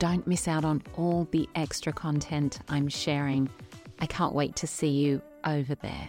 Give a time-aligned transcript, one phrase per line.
[0.00, 3.50] Don't miss out on all the extra content I'm sharing.
[3.98, 6.08] I can't wait to see you over there.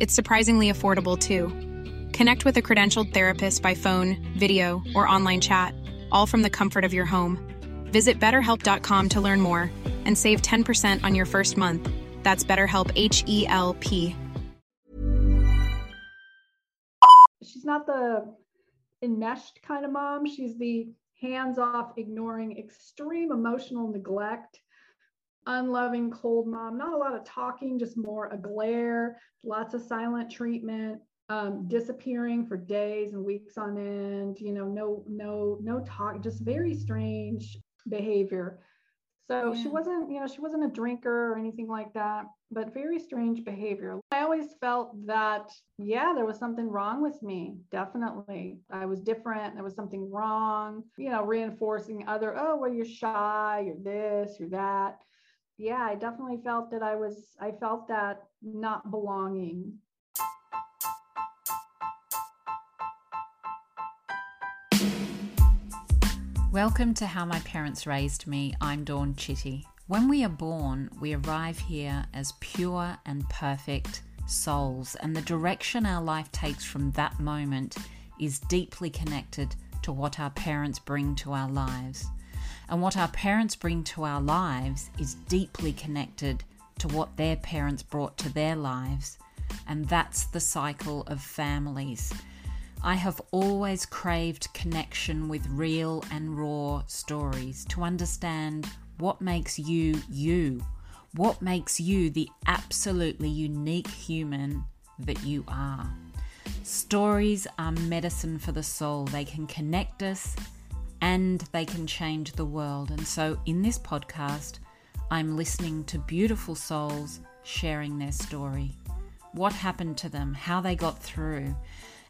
[0.00, 1.48] It's surprisingly affordable too.
[2.12, 5.74] Connect with a credentialed therapist by phone, video, or online chat,
[6.12, 7.38] all from the comfort of your home.
[7.92, 9.70] Visit betterhelp.com to learn more
[10.04, 11.88] and save 10% on your first month.
[12.22, 14.14] That's BetterHelp H E L P.
[17.46, 18.24] she's not the
[19.02, 20.26] enmeshed kind of mom.
[20.26, 20.88] She's the
[21.20, 24.60] hands off, ignoring, extreme emotional neglect,
[25.46, 26.76] unloving, cold mom.
[26.76, 32.46] Not a lot of talking, just more a glare, lots of silent treatment, um, disappearing
[32.46, 34.38] for days and weeks on end.
[34.40, 37.58] You know, no, no, no talk, just very strange
[37.88, 38.58] behavior.
[39.28, 39.60] So yeah.
[39.60, 43.44] she wasn't, you know, she wasn't a drinker or anything like that, but very strange
[43.44, 43.98] behavior.
[44.12, 47.56] I always felt that, yeah, there was something wrong with me.
[47.72, 48.60] Definitely.
[48.70, 49.54] I was different.
[49.54, 54.50] There was something wrong, you know, reinforcing other, oh, well, you're shy, you're this, you're
[54.50, 54.98] that.
[55.58, 59.78] Yeah, I definitely felt that I was, I felt that not belonging.
[66.52, 68.52] Welcome to How My Parents Raised Me.
[68.60, 69.66] I'm Dawn Chitty.
[69.86, 75.86] When we are born, we arrive here as pure and perfect souls, and the direction
[75.86, 77.78] our life takes from that moment
[78.20, 82.04] is deeply connected to what our parents bring to our lives.
[82.68, 86.42] And what our parents bring to our lives is deeply connected
[86.78, 89.18] to what their parents brought to their lives.
[89.68, 92.12] And that's the cycle of families.
[92.82, 100.00] I have always craved connection with real and raw stories to understand what makes you
[100.10, 100.64] you,
[101.14, 104.64] what makes you the absolutely unique human
[104.98, 105.88] that you are.
[106.62, 109.04] Stories are medicine for the soul.
[109.06, 110.36] They can connect us
[111.00, 112.90] and they can change the world.
[112.90, 114.58] And so, in this podcast,
[115.10, 118.72] I'm listening to beautiful souls sharing their story.
[119.32, 121.54] What happened to them, how they got through,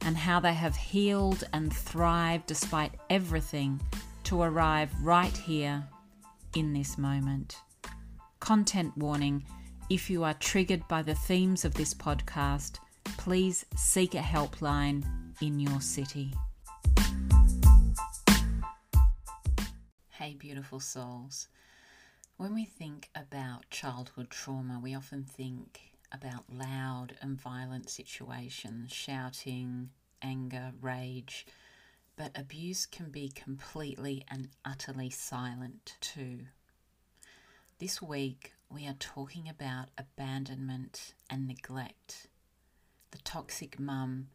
[0.02, 3.80] and how they have healed and thrived despite everything
[4.25, 5.84] to arrive right here
[6.54, 7.56] in this moment.
[8.41, 9.44] Content warning
[9.88, 12.78] if you are triggered by the themes of this podcast,
[13.19, 15.04] please seek a helpline
[15.41, 16.32] in your city.
[20.26, 21.46] Hey, beautiful souls.
[22.37, 29.90] When we think about childhood trauma, we often think about loud and violent situations, shouting,
[30.20, 31.46] anger, rage,
[32.17, 36.46] but abuse can be completely and utterly silent too.
[37.78, 42.26] This week, we are talking about abandonment and neglect.
[43.12, 44.31] The toxic mum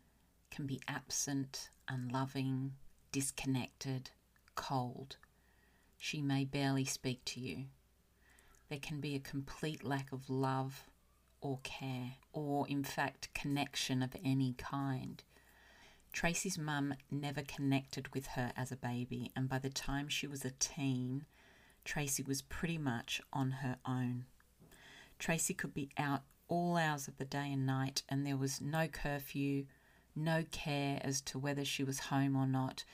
[0.51, 2.75] can be absent, unloving,
[3.11, 4.11] disconnected,
[4.55, 5.17] cold.
[6.03, 7.65] She may barely speak to you.
[8.69, 10.89] There can be a complete lack of love
[11.42, 15.24] or care, or in fact, connection of any kind.
[16.12, 20.44] Tracy's mum never connected with her as a baby, and by the time she was
[20.44, 21.25] a teen,
[21.86, 24.25] Tracy was pretty much on her own.
[25.19, 28.88] Tracy could be out all hours of the day and night, and there was no
[28.88, 29.68] curfew,
[30.15, 32.86] no care as to whether she was home or not.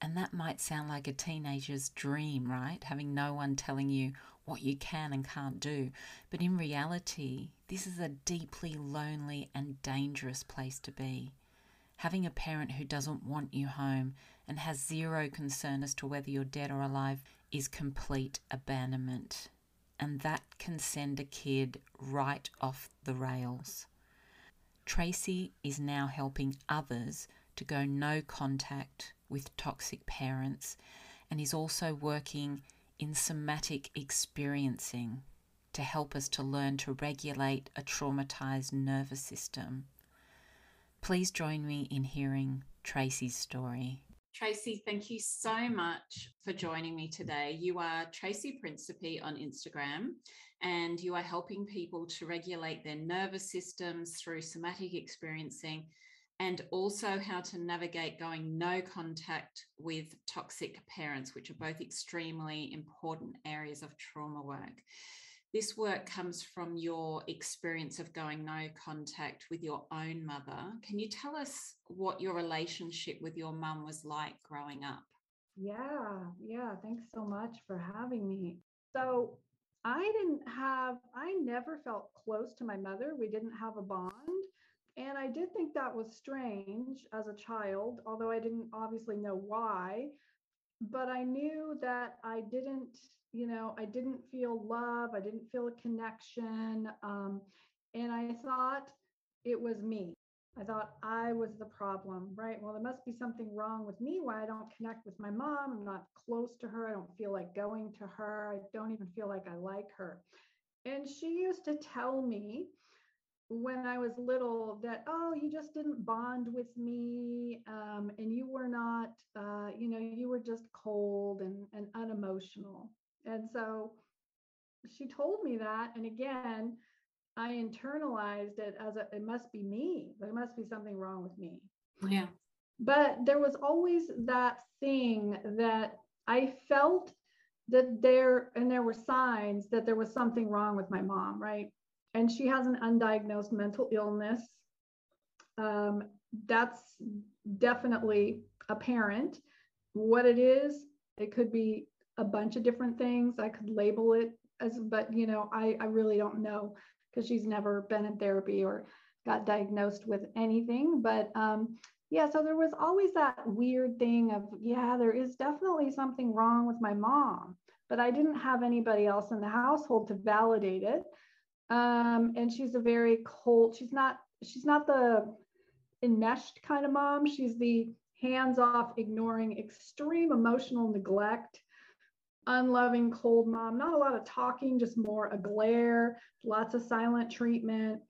[0.00, 2.82] And that might sound like a teenager's dream, right?
[2.84, 4.12] Having no one telling you
[4.44, 5.90] what you can and can't do.
[6.30, 11.32] But in reality, this is a deeply lonely and dangerous place to be.
[11.96, 14.14] Having a parent who doesn't want you home
[14.46, 19.48] and has zero concern as to whether you're dead or alive is complete abandonment.
[19.98, 23.86] And that can send a kid right off the rails.
[24.84, 27.26] Tracy is now helping others
[27.56, 30.76] to go no contact with toxic parents
[31.30, 32.62] and is also working
[32.98, 35.22] in somatic experiencing
[35.72, 39.84] to help us to learn to regulate a traumatized nervous system.
[41.02, 44.02] Please join me in hearing Tracy's story.
[44.34, 47.56] Tracy, thank you so much for joining me today.
[47.58, 50.14] You are Tracy Principi on Instagram,
[50.62, 55.86] and you are helping people to regulate their nervous systems through somatic experiencing
[56.38, 62.72] and also how to navigate going no contact with toxic parents, which are both extremely
[62.72, 64.82] important areas of trauma work.
[65.54, 70.72] This work comes from your experience of going no contact with your own mother.
[70.86, 75.04] Can you tell us what your relationship with your mum was like growing up?
[75.56, 76.74] Yeah, yeah.
[76.82, 78.58] Thanks so much for having me.
[78.94, 79.38] So,
[79.86, 83.12] I didn't have, I never felt close to my mother.
[83.16, 84.12] We didn't have a bond.
[84.96, 89.34] And I did think that was strange as a child, although I didn't obviously know
[89.34, 90.06] why.
[90.80, 92.98] But I knew that I didn't
[93.36, 96.88] you know, I didn't feel love, I didn't feel a connection.
[97.02, 97.42] Um,
[97.94, 98.88] and I thought
[99.44, 100.14] it was me.
[100.58, 102.56] I thought I was the problem, right?
[102.60, 105.72] Well, there must be something wrong with me why I don't connect with my mom.
[105.72, 106.88] I'm not close to her.
[106.88, 108.54] I don't feel like going to her.
[108.54, 110.22] I don't even feel like I like her.
[110.86, 112.68] And she used to tell me
[113.48, 118.48] when I was little that, oh, you just didn't bond with me um, and you
[118.48, 122.90] were not, uh, you know, you were just cold and, and unemotional.
[123.24, 123.92] And so
[124.96, 125.92] she told me that.
[125.94, 126.76] And again,
[127.36, 130.12] I internalized it as a, it must be me.
[130.18, 131.60] There must be something wrong with me.
[132.08, 132.26] Yeah.
[132.80, 137.12] But there was always that thing that I felt
[137.68, 141.68] that there, and there were signs that there was something wrong with my mom, right?
[142.16, 144.40] And she has an undiagnosed mental illness.
[145.58, 146.04] Um,
[146.46, 146.80] that's
[147.58, 148.40] definitely
[148.70, 149.40] apparent.
[149.92, 150.86] What it is,
[151.18, 153.38] it could be a bunch of different things.
[153.38, 154.30] I could label it
[154.60, 156.74] as, but you know, I, I really don't know
[157.10, 158.86] because she's never been in therapy or
[159.26, 161.02] got diagnosed with anything.
[161.02, 161.76] But um,
[162.08, 166.66] yeah, so there was always that weird thing of, yeah, there is definitely something wrong
[166.66, 167.56] with my mom,
[167.90, 171.02] but I didn't have anybody else in the household to validate it.
[171.70, 175.34] Um, and she's a very cold, she's not, she's not the
[176.02, 177.26] enmeshed kind of mom.
[177.26, 177.88] She's the
[178.20, 181.60] hands off, ignoring, extreme emotional neglect
[182.46, 187.30] unloving, cold mom, not a lot of talking, just more a glare, lots of silent
[187.30, 188.00] treatment,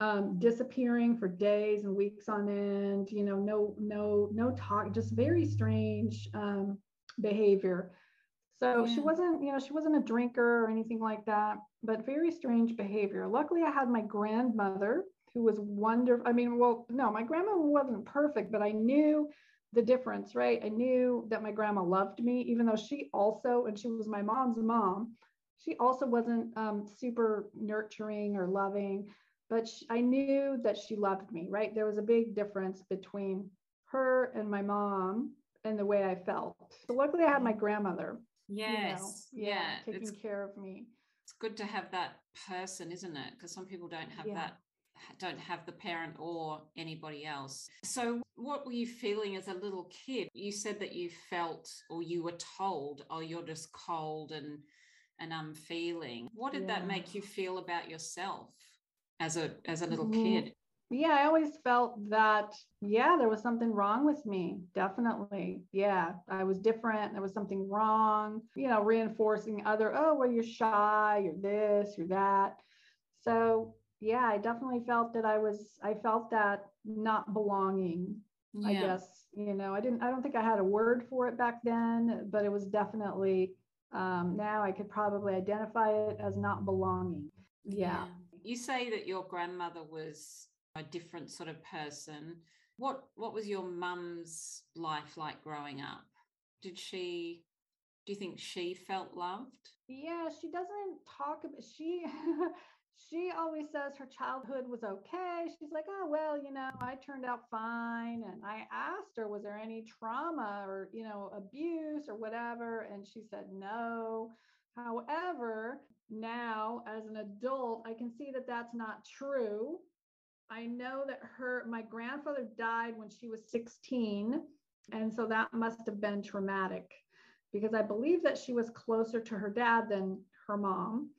[0.00, 5.12] um, disappearing for days and weeks on end, you know, no, no, no talk, just
[5.12, 6.78] very strange um,
[7.20, 7.92] behavior.
[8.64, 8.94] So yeah.
[8.94, 12.76] she wasn't, you know, she wasn't a drinker or anything like that, but very strange
[12.76, 13.28] behavior.
[13.28, 15.04] Luckily, I had my grandmother
[15.34, 16.26] who was wonderful.
[16.26, 19.28] I mean, well, no, my grandma wasn't perfect, but I knew
[19.74, 20.60] the difference, right?
[20.64, 24.22] I knew that my grandma loved me, even though she also, and she was my
[24.22, 25.12] mom's mom,
[25.62, 29.08] she also wasn't um, super nurturing or loving,
[29.50, 31.74] but she, I knew that she loved me, right?
[31.74, 33.50] There was a big difference between
[33.86, 35.32] her and my mom
[35.64, 36.56] and the way I felt.
[36.86, 38.18] So luckily, I had my grandmother.
[38.48, 39.28] Yes.
[39.32, 40.86] You know, yeah, yeah, taking it's, care of me.
[41.24, 43.32] It's good to have that person, isn't it?
[43.32, 44.34] Because some people don't have yeah.
[44.34, 44.58] that
[45.18, 47.68] don't have the parent or anybody else.
[47.82, 50.28] So, what were you feeling as a little kid?
[50.32, 54.58] You said that you felt or you were told, oh, you're just cold and
[55.20, 56.28] and unfeeling.
[56.34, 56.78] What did yeah.
[56.78, 58.50] that make you feel about yourself
[59.20, 60.22] as a as a little mm-hmm.
[60.22, 60.52] kid?
[60.90, 64.60] Yeah, I always felt that, yeah, there was something wrong with me.
[64.74, 65.62] Definitely.
[65.72, 67.12] Yeah, I was different.
[67.12, 72.08] There was something wrong, you know, reinforcing other, oh, well, you're shy, you're this, you're
[72.08, 72.56] that.
[73.22, 78.16] So yeah, I definitely felt that I was, I felt that not belonging.
[78.52, 78.68] Yeah.
[78.68, 81.36] I guess, you know, I didn't, I don't think I had a word for it
[81.36, 83.54] back then, but it was definitely,
[83.92, 87.30] um, now I could probably identify it as not belonging.
[87.64, 88.04] Yeah.
[88.04, 88.04] yeah.
[88.44, 92.36] You say that your grandmother was a different sort of person.
[92.76, 96.06] What what was your mum's life like growing up?
[96.62, 97.44] Did she
[98.06, 99.70] do you think she felt loved?
[99.88, 102.04] Yeah, she doesn't talk about she
[103.10, 105.46] she always says her childhood was okay.
[105.58, 108.22] She's like, oh, well, you know, I turned out fine.
[108.24, 112.88] And I asked her, was there any trauma or, you know, abuse or whatever?
[112.92, 114.30] And she said, no.
[114.76, 119.78] However, now as an adult, I can see that that's not true.
[120.50, 124.42] I know that her, my grandfather died when she was 16.
[124.92, 126.90] And so that must have been traumatic
[127.52, 131.10] because I believe that she was closer to her dad than her mom.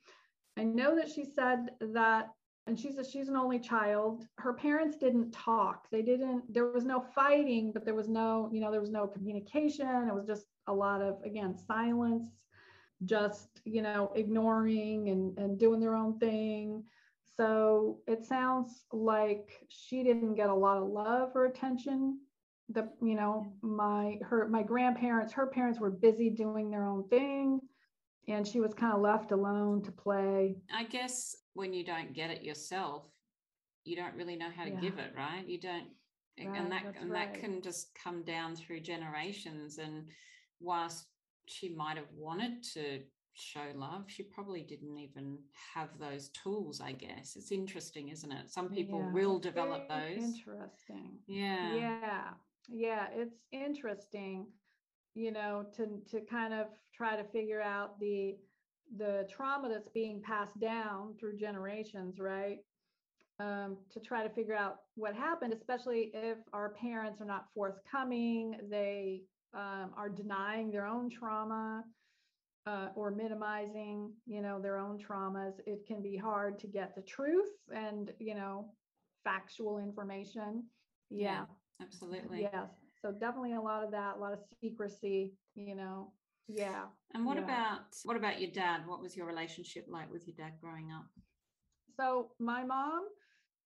[0.56, 2.30] I know that she said that,
[2.66, 4.26] and she's a, she's an only child.
[4.38, 5.88] Her parents didn't talk.
[5.90, 6.52] They didn't.
[6.52, 10.08] There was no fighting, but there was no, you know, there was no communication.
[10.08, 12.30] It was just a lot of again silence,
[13.04, 16.84] just you know, ignoring and and doing their own thing.
[17.36, 22.20] So it sounds like she didn't get a lot of love or attention
[22.70, 27.60] the you know my her my grandparents her parents were busy doing their own thing
[28.28, 30.56] and she was kind of left alone to play.
[30.74, 33.04] I guess when you don't get it yourself,
[33.84, 34.80] you don't really know how to yeah.
[34.80, 35.46] give it, right?
[35.46, 35.86] You don't
[36.38, 37.32] right, and that and right.
[37.32, 40.04] that can just come down through generations and
[40.60, 41.06] whilst
[41.46, 43.00] she might have wanted to
[43.36, 45.38] show love she probably didn't even
[45.74, 47.36] have those tools i guess.
[47.36, 48.50] It's interesting isn't it?
[48.50, 50.18] Some people yeah, will develop those.
[50.18, 51.18] interesting.
[51.26, 51.74] Yeah.
[51.74, 52.22] Yeah
[52.68, 54.46] yeah it's interesting
[55.16, 58.36] you know, to to kind of try to figure out the
[58.98, 62.58] the trauma that's being passed down through generations, right?
[63.40, 68.56] Um, to try to figure out what happened, especially if our parents are not forthcoming,
[68.70, 69.22] they
[69.54, 71.82] um, are denying their own trauma
[72.66, 75.54] uh, or minimizing, you know, their own traumas.
[75.66, 78.72] It can be hard to get the truth and, you know,
[79.24, 80.64] factual information.
[81.10, 81.44] Yeah, yeah
[81.80, 82.42] absolutely.
[82.42, 82.70] Yes
[83.06, 86.12] so definitely a lot of that a lot of secrecy you know
[86.48, 87.44] yeah and what yeah.
[87.44, 91.06] about what about your dad what was your relationship like with your dad growing up
[91.96, 93.04] so my mom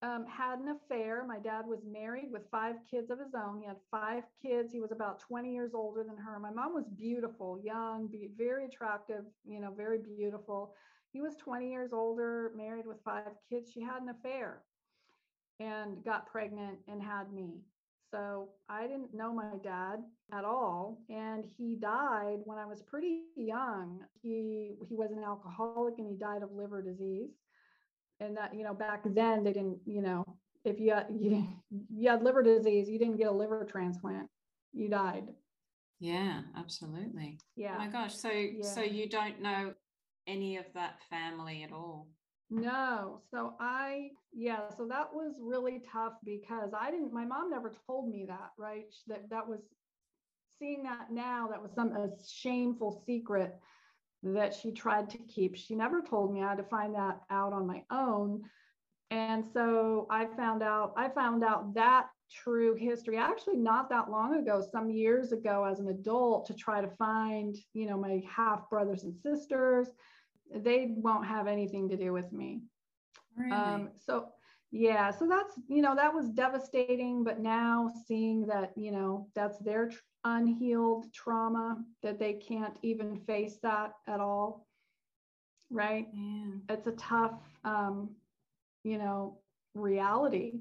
[0.03, 3.67] um, had an affair my dad was married with five kids of his own he
[3.67, 7.61] had five kids he was about 20 years older than her my mom was beautiful
[7.63, 10.75] young very attractive you know very beautiful
[11.13, 14.63] he was 20 years older married with five kids she had an affair
[15.59, 17.61] and got pregnant and had me
[18.11, 20.03] so I didn't know my dad
[20.33, 20.99] at all.
[21.09, 24.01] And he died when I was pretty young.
[24.21, 27.31] He he was an alcoholic and he died of liver disease.
[28.21, 30.25] And that, you know, back then they didn't, you know,
[30.65, 31.47] if you had, you,
[31.91, 34.29] you had liver disease, you didn't get a liver transplant,
[34.73, 35.29] you died.
[35.99, 37.39] Yeah, absolutely.
[37.57, 37.75] Yeah.
[37.75, 38.15] Oh my gosh.
[38.15, 38.63] So yeah.
[38.63, 39.75] so you don't know
[40.27, 42.09] any of that family at all?
[42.51, 43.21] No.
[43.31, 48.09] So I, yeah, so that was really tough because I didn't, my mom never told
[48.09, 48.87] me that, right?
[49.07, 49.61] That that was
[50.59, 53.59] seeing that now, that was some a shameful secret
[54.23, 55.57] that she tried to keep.
[55.57, 56.43] She never told me.
[56.43, 58.43] I had to find that out on my own.
[59.11, 64.37] And so I found out, I found out that true history actually not that long
[64.37, 68.71] ago some years ago as an adult to try to find you know my half
[68.71, 69.89] brothers and sisters
[70.55, 72.61] they won't have anything to do with me.
[73.37, 73.53] Really?
[73.53, 74.29] Um, so
[74.71, 77.25] yeah, so that's you know that was devastating.
[77.25, 83.17] But now seeing that you know that's their tr- unhealed trauma that they can't even
[83.17, 84.67] face that at all,
[85.71, 86.07] right?
[86.13, 86.75] Yeah.
[86.75, 88.11] It's a tough, um,
[88.85, 89.39] you know,
[89.75, 90.61] reality.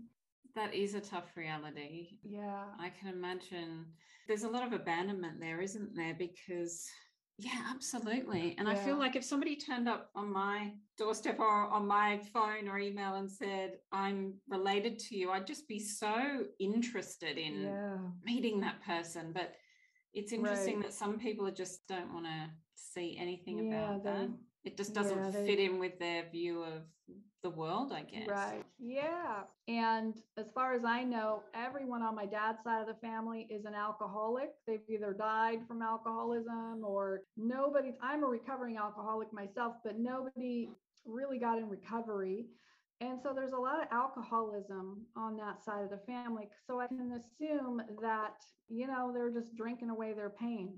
[0.56, 2.18] That is a tough reality.
[2.24, 2.64] Yeah.
[2.80, 3.86] I can imagine
[4.28, 6.16] there's a lot of abandonment there, isn't there?
[6.18, 6.90] Because
[7.40, 8.56] yeah, absolutely.
[8.58, 8.74] And yeah.
[8.74, 12.78] I feel like if somebody turned up on my doorstep or on my phone or
[12.78, 17.98] email and said, I'm related to you, I'd just be so interested in yeah.
[18.24, 19.32] meeting that person.
[19.34, 19.54] But
[20.14, 20.86] it's interesting right.
[20.86, 24.30] that some people just don't want to see anything yeah, about that
[24.66, 26.84] it just doesn't yeah, they, fit in with their view of
[27.42, 28.28] the world i guess.
[28.28, 33.00] Right yeah and as far as i know everyone on my dad's side of the
[33.02, 34.50] family is an alcoholic.
[34.68, 40.70] They've either died from alcoholism or nobody i'm a recovering alcoholic myself but nobody
[41.06, 42.46] really got in recovery.
[43.02, 46.88] And so there's a lot of alcoholism on that side of the family so i
[46.88, 48.36] can assume that
[48.68, 50.78] you know they're just drinking away their pain.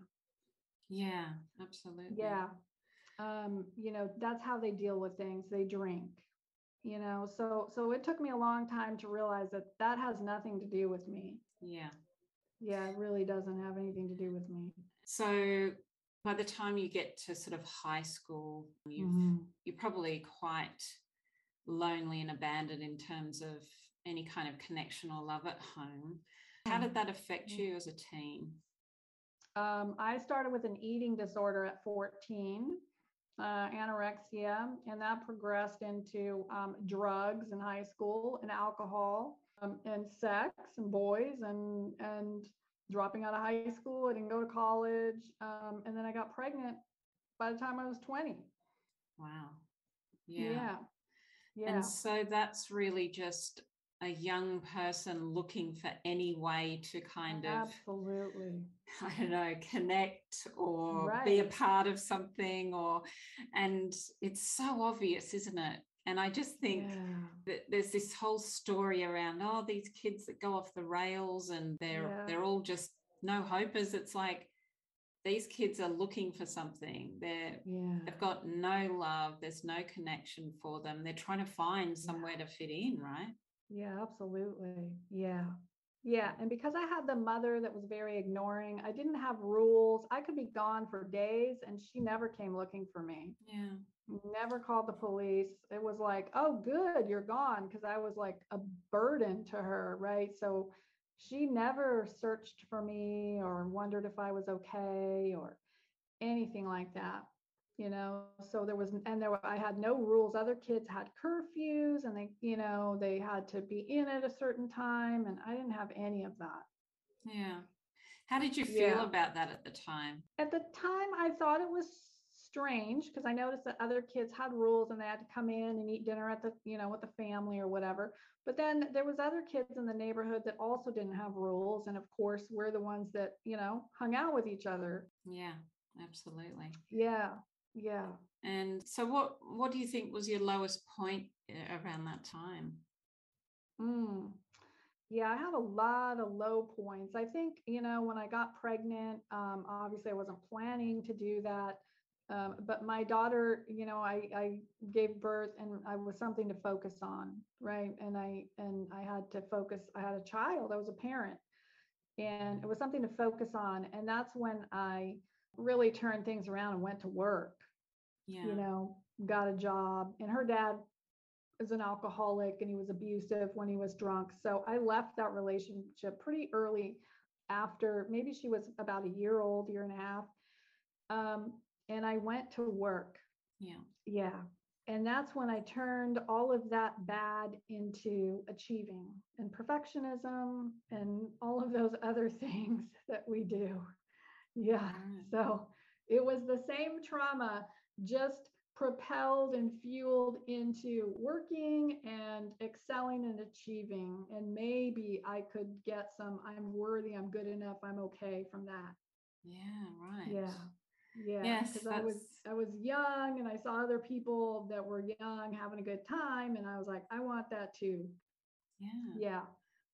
[0.90, 1.26] Yeah
[1.60, 2.16] absolutely.
[2.18, 2.46] Yeah
[3.22, 5.46] um, you know, that's how they deal with things.
[5.52, 6.10] They drink,
[6.84, 7.30] you know.
[7.38, 10.66] So so it took me a long time to realize that that has nothing to
[10.66, 11.38] do with me.
[11.62, 11.90] Yeah.
[12.60, 14.72] Yeah, it really doesn't have anything to do with me.
[15.04, 15.72] So
[16.24, 19.36] by the time you get to sort of high school, you mm-hmm.
[19.66, 20.84] you're probably quite
[21.68, 23.58] lonely and abandoned in terms of
[24.06, 26.20] any kind of connection or love at home.
[26.66, 28.52] how did that affect you as a teen?
[29.56, 32.78] Um, I started with an eating disorder at 14,
[33.42, 40.06] uh, anorexia, and that progressed into um, drugs in high school and alcohol um, and
[40.08, 42.48] sex and boys and and
[42.92, 44.10] dropping out of high school.
[44.10, 46.78] I didn't go to college, um, and then I got pregnant
[47.40, 48.38] by the time I was 20.
[49.18, 49.28] Wow.
[50.28, 50.50] Yeah.
[50.50, 50.76] yeah.
[51.56, 51.76] yeah.
[51.76, 53.62] And so that's really just
[54.02, 58.62] a young person looking for any way to kind of absolutely
[59.04, 61.26] i don't know connect or right.
[61.26, 63.02] be a part of something or
[63.56, 66.96] and it's so obvious isn't it and i just think yeah.
[67.46, 71.78] that there's this whole story around oh these kids that go off the rails and
[71.80, 72.26] they're yeah.
[72.28, 72.92] they're all just
[73.22, 74.48] no hopers it's like
[75.24, 78.00] these kids are looking for something they're yeah.
[78.06, 82.48] they've got no love there's no connection for them they're trying to find somewhere to
[82.48, 83.36] fit in right
[83.72, 84.92] yeah, absolutely.
[85.10, 85.46] Yeah.
[86.04, 86.32] Yeah.
[86.40, 90.06] And because I had the mother that was very ignoring, I didn't have rules.
[90.12, 93.36] I could be gone for days and she never came looking for me.
[93.48, 93.70] Yeah.
[94.34, 95.52] Never called the police.
[95.70, 97.70] It was like, oh, good, you're gone.
[97.70, 98.60] Cause I was like a
[98.92, 99.96] burden to her.
[100.00, 100.36] Right.
[100.38, 100.72] So
[101.18, 105.58] she never searched for me or wondered if I was okay or
[106.20, 107.24] anything like that
[107.82, 108.22] you know
[108.52, 110.36] so there was and there were, i had no rules.
[110.36, 114.30] Other kids had curfews and they you know they had to be in at a
[114.30, 116.64] certain time and i didn't have any of that.
[117.26, 117.60] Yeah.
[118.28, 119.04] How did you feel yeah.
[119.04, 120.22] about that at the time?
[120.38, 121.88] At the time i thought it was
[122.34, 125.78] strange because i noticed that other kids had rules and they had to come in
[125.80, 128.14] and eat dinner at the you know with the family or whatever.
[128.46, 131.98] But then there was other kids in the neighborhood that also didn't have rules and
[131.98, 135.08] of course we're the ones that you know hung out with each other.
[135.26, 135.54] Yeah
[136.02, 136.70] absolutely.
[136.92, 137.32] Yeah
[137.74, 138.06] yeah.
[138.44, 142.74] And so what what do you think was your lowest point eh, around that time?
[143.80, 144.32] Mm.
[145.10, 147.16] Yeah, I had a lot of low points.
[147.16, 151.42] I think, you know, when I got pregnant, um, obviously I wasn't planning to do
[151.44, 151.80] that.
[152.30, 154.60] Um, but my daughter, you know, I, I
[154.94, 157.94] gave birth and I was something to focus on, right?
[158.00, 159.82] And I and I had to focus.
[159.96, 160.72] I had a child.
[160.72, 161.38] I was a parent,
[162.18, 163.88] and it was something to focus on.
[163.92, 165.16] And that's when I
[165.58, 167.56] really turned things around and went to work.
[168.28, 168.46] Yeah.
[168.46, 170.14] You know, got a job.
[170.20, 170.76] And her dad
[171.62, 174.30] is an alcoholic and he was abusive when he was drunk.
[174.42, 176.98] So I left that relationship pretty early
[177.50, 180.26] after maybe she was about a year old, year and a half.
[181.10, 181.54] Um,
[181.90, 183.18] and I went to work.
[183.60, 183.82] Yeah.
[184.06, 184.42] Yeah.
[184.88, 189.08] And that's when I turned all of that bad into achieving
[189.38, 193.82] and perfectionism and all of those other things that we do.
[194.56, 194.92] Yeah.
[195.30, 195.68] So
[196.10, 197.66] it was the same trauma,
[198.04, 204.26] just propelled and fueled into working and excelling and achieving.
[204.36, 208.96] And maybe I could get some, I'm worthy, I'm good enough, I'm okay from that.
[209.44, 209.60] Yeah,
[210.02, 210.32] right.
[210.32, 210.54] Yeah.
[211.26, 211.44] Yeah.
[211.44, 211.74] Yes.
[211.74, 212.16] Because I was
[212.50, 216.56] I was young and I saw other people that were young having a good time.
[216.56, 218.08] And I was like, I want that too.
[218.80, 218.90] Yeah.
[219.18, 219.42] Yeah.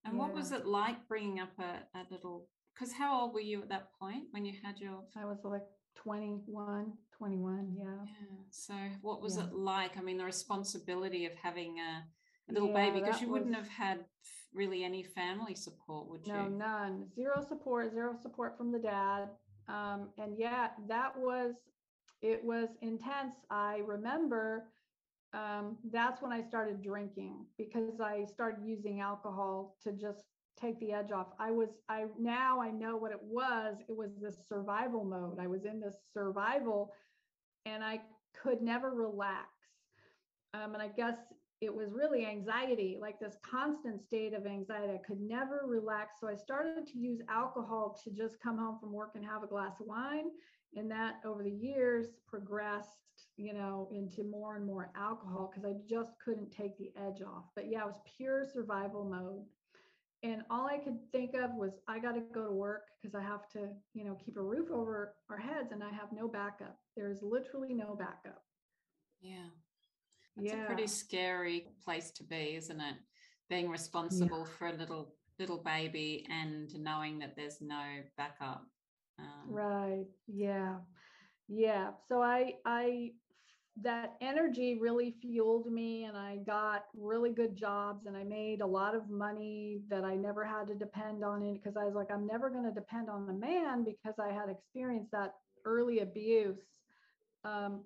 [0.05, 0.19] And yeah.
[0.19, 3.69] what was it like bringing up a, a little because how old were you at
[3.69, 5.63] that point when you had your i was like
[6.03, 7.85] 21 21 yeah.
[7.85, 9.43] Yeah so what was yeah.
[9.43, 9.97] it like?
[9.97, 12.03] I mean the responsibility of having a,
[12.49, 14.05] a little yeah, baby because you wouldn't have had
[14.53, 16.33] really any family support would you?
[16.33, 17.05] no none.
[17.15, 19.29] Zero support zero support from the dad.
[19.67, 21.55] Um, and yeah that was
[22.21, 23.35] it was intense.
[23.49, 24.69] I remember
[25.33, 30.23] um, that's when i started drinking because i started using alcohol to just
[30.59, 31.27] take the edge off.
[31.39, 33.77] I was, I now I know what it was.
[33.87, 35.39] It was this survival mode.
[35.39, 36.93] I was in this survival
[37.65, 38.01] and I
[38.41, 39.47] could never relax.
[40.53, 41.17] Um, and I guess
[41.59, 44.93] it was really anxiety, like this constant state of anxiety.
[44.93, 46.19] I could never relax.
[46.19, 49.47] So I started to use alcohol to just come home from work and have a
[49.47, 50.25] glass of wine.
[50.75, 52.89] And that over the years progressed,
[53.37, 57.45] you know, into more and more alcohol because I just couldn't take the edge off.
[57.55, 59.43] But yeah, it was pure survival mode
[60.23, 63.21] and all I could think of was I got to go to work because I
[63.21, 66.77] have to, you know, keep a roof over our heads and I have no backup.
[66.95, 68.43] There's literally no backup.
[69.21, 69.49] Yeah.
[70.37, 70.63] It's yeah.
[70.63, 72.95] a pretty scary place to be, isn't it?
[73.49, 74.53] Being responsible yeah.
[74.57, 77.81] for a little little baby and knowing that there's no
[78.17, 78.65] backup.
[79.19, 80.05] Um, right.
[80.27, 80.77] Yeah.
[81.47, 81.91] Yeah.
[82.07, 83.11] So I I
[83.83, 88.65] that energy really fueled me and I got really good jobs and I made a
[88.65, 92.11] lot of money that I never had to depend on it because I was like,
[92.11, 95.35] I'm never going to depend on the man because I had experienced that
[95.65, 96.57] early abuse.
[97.43, 97.83] Um,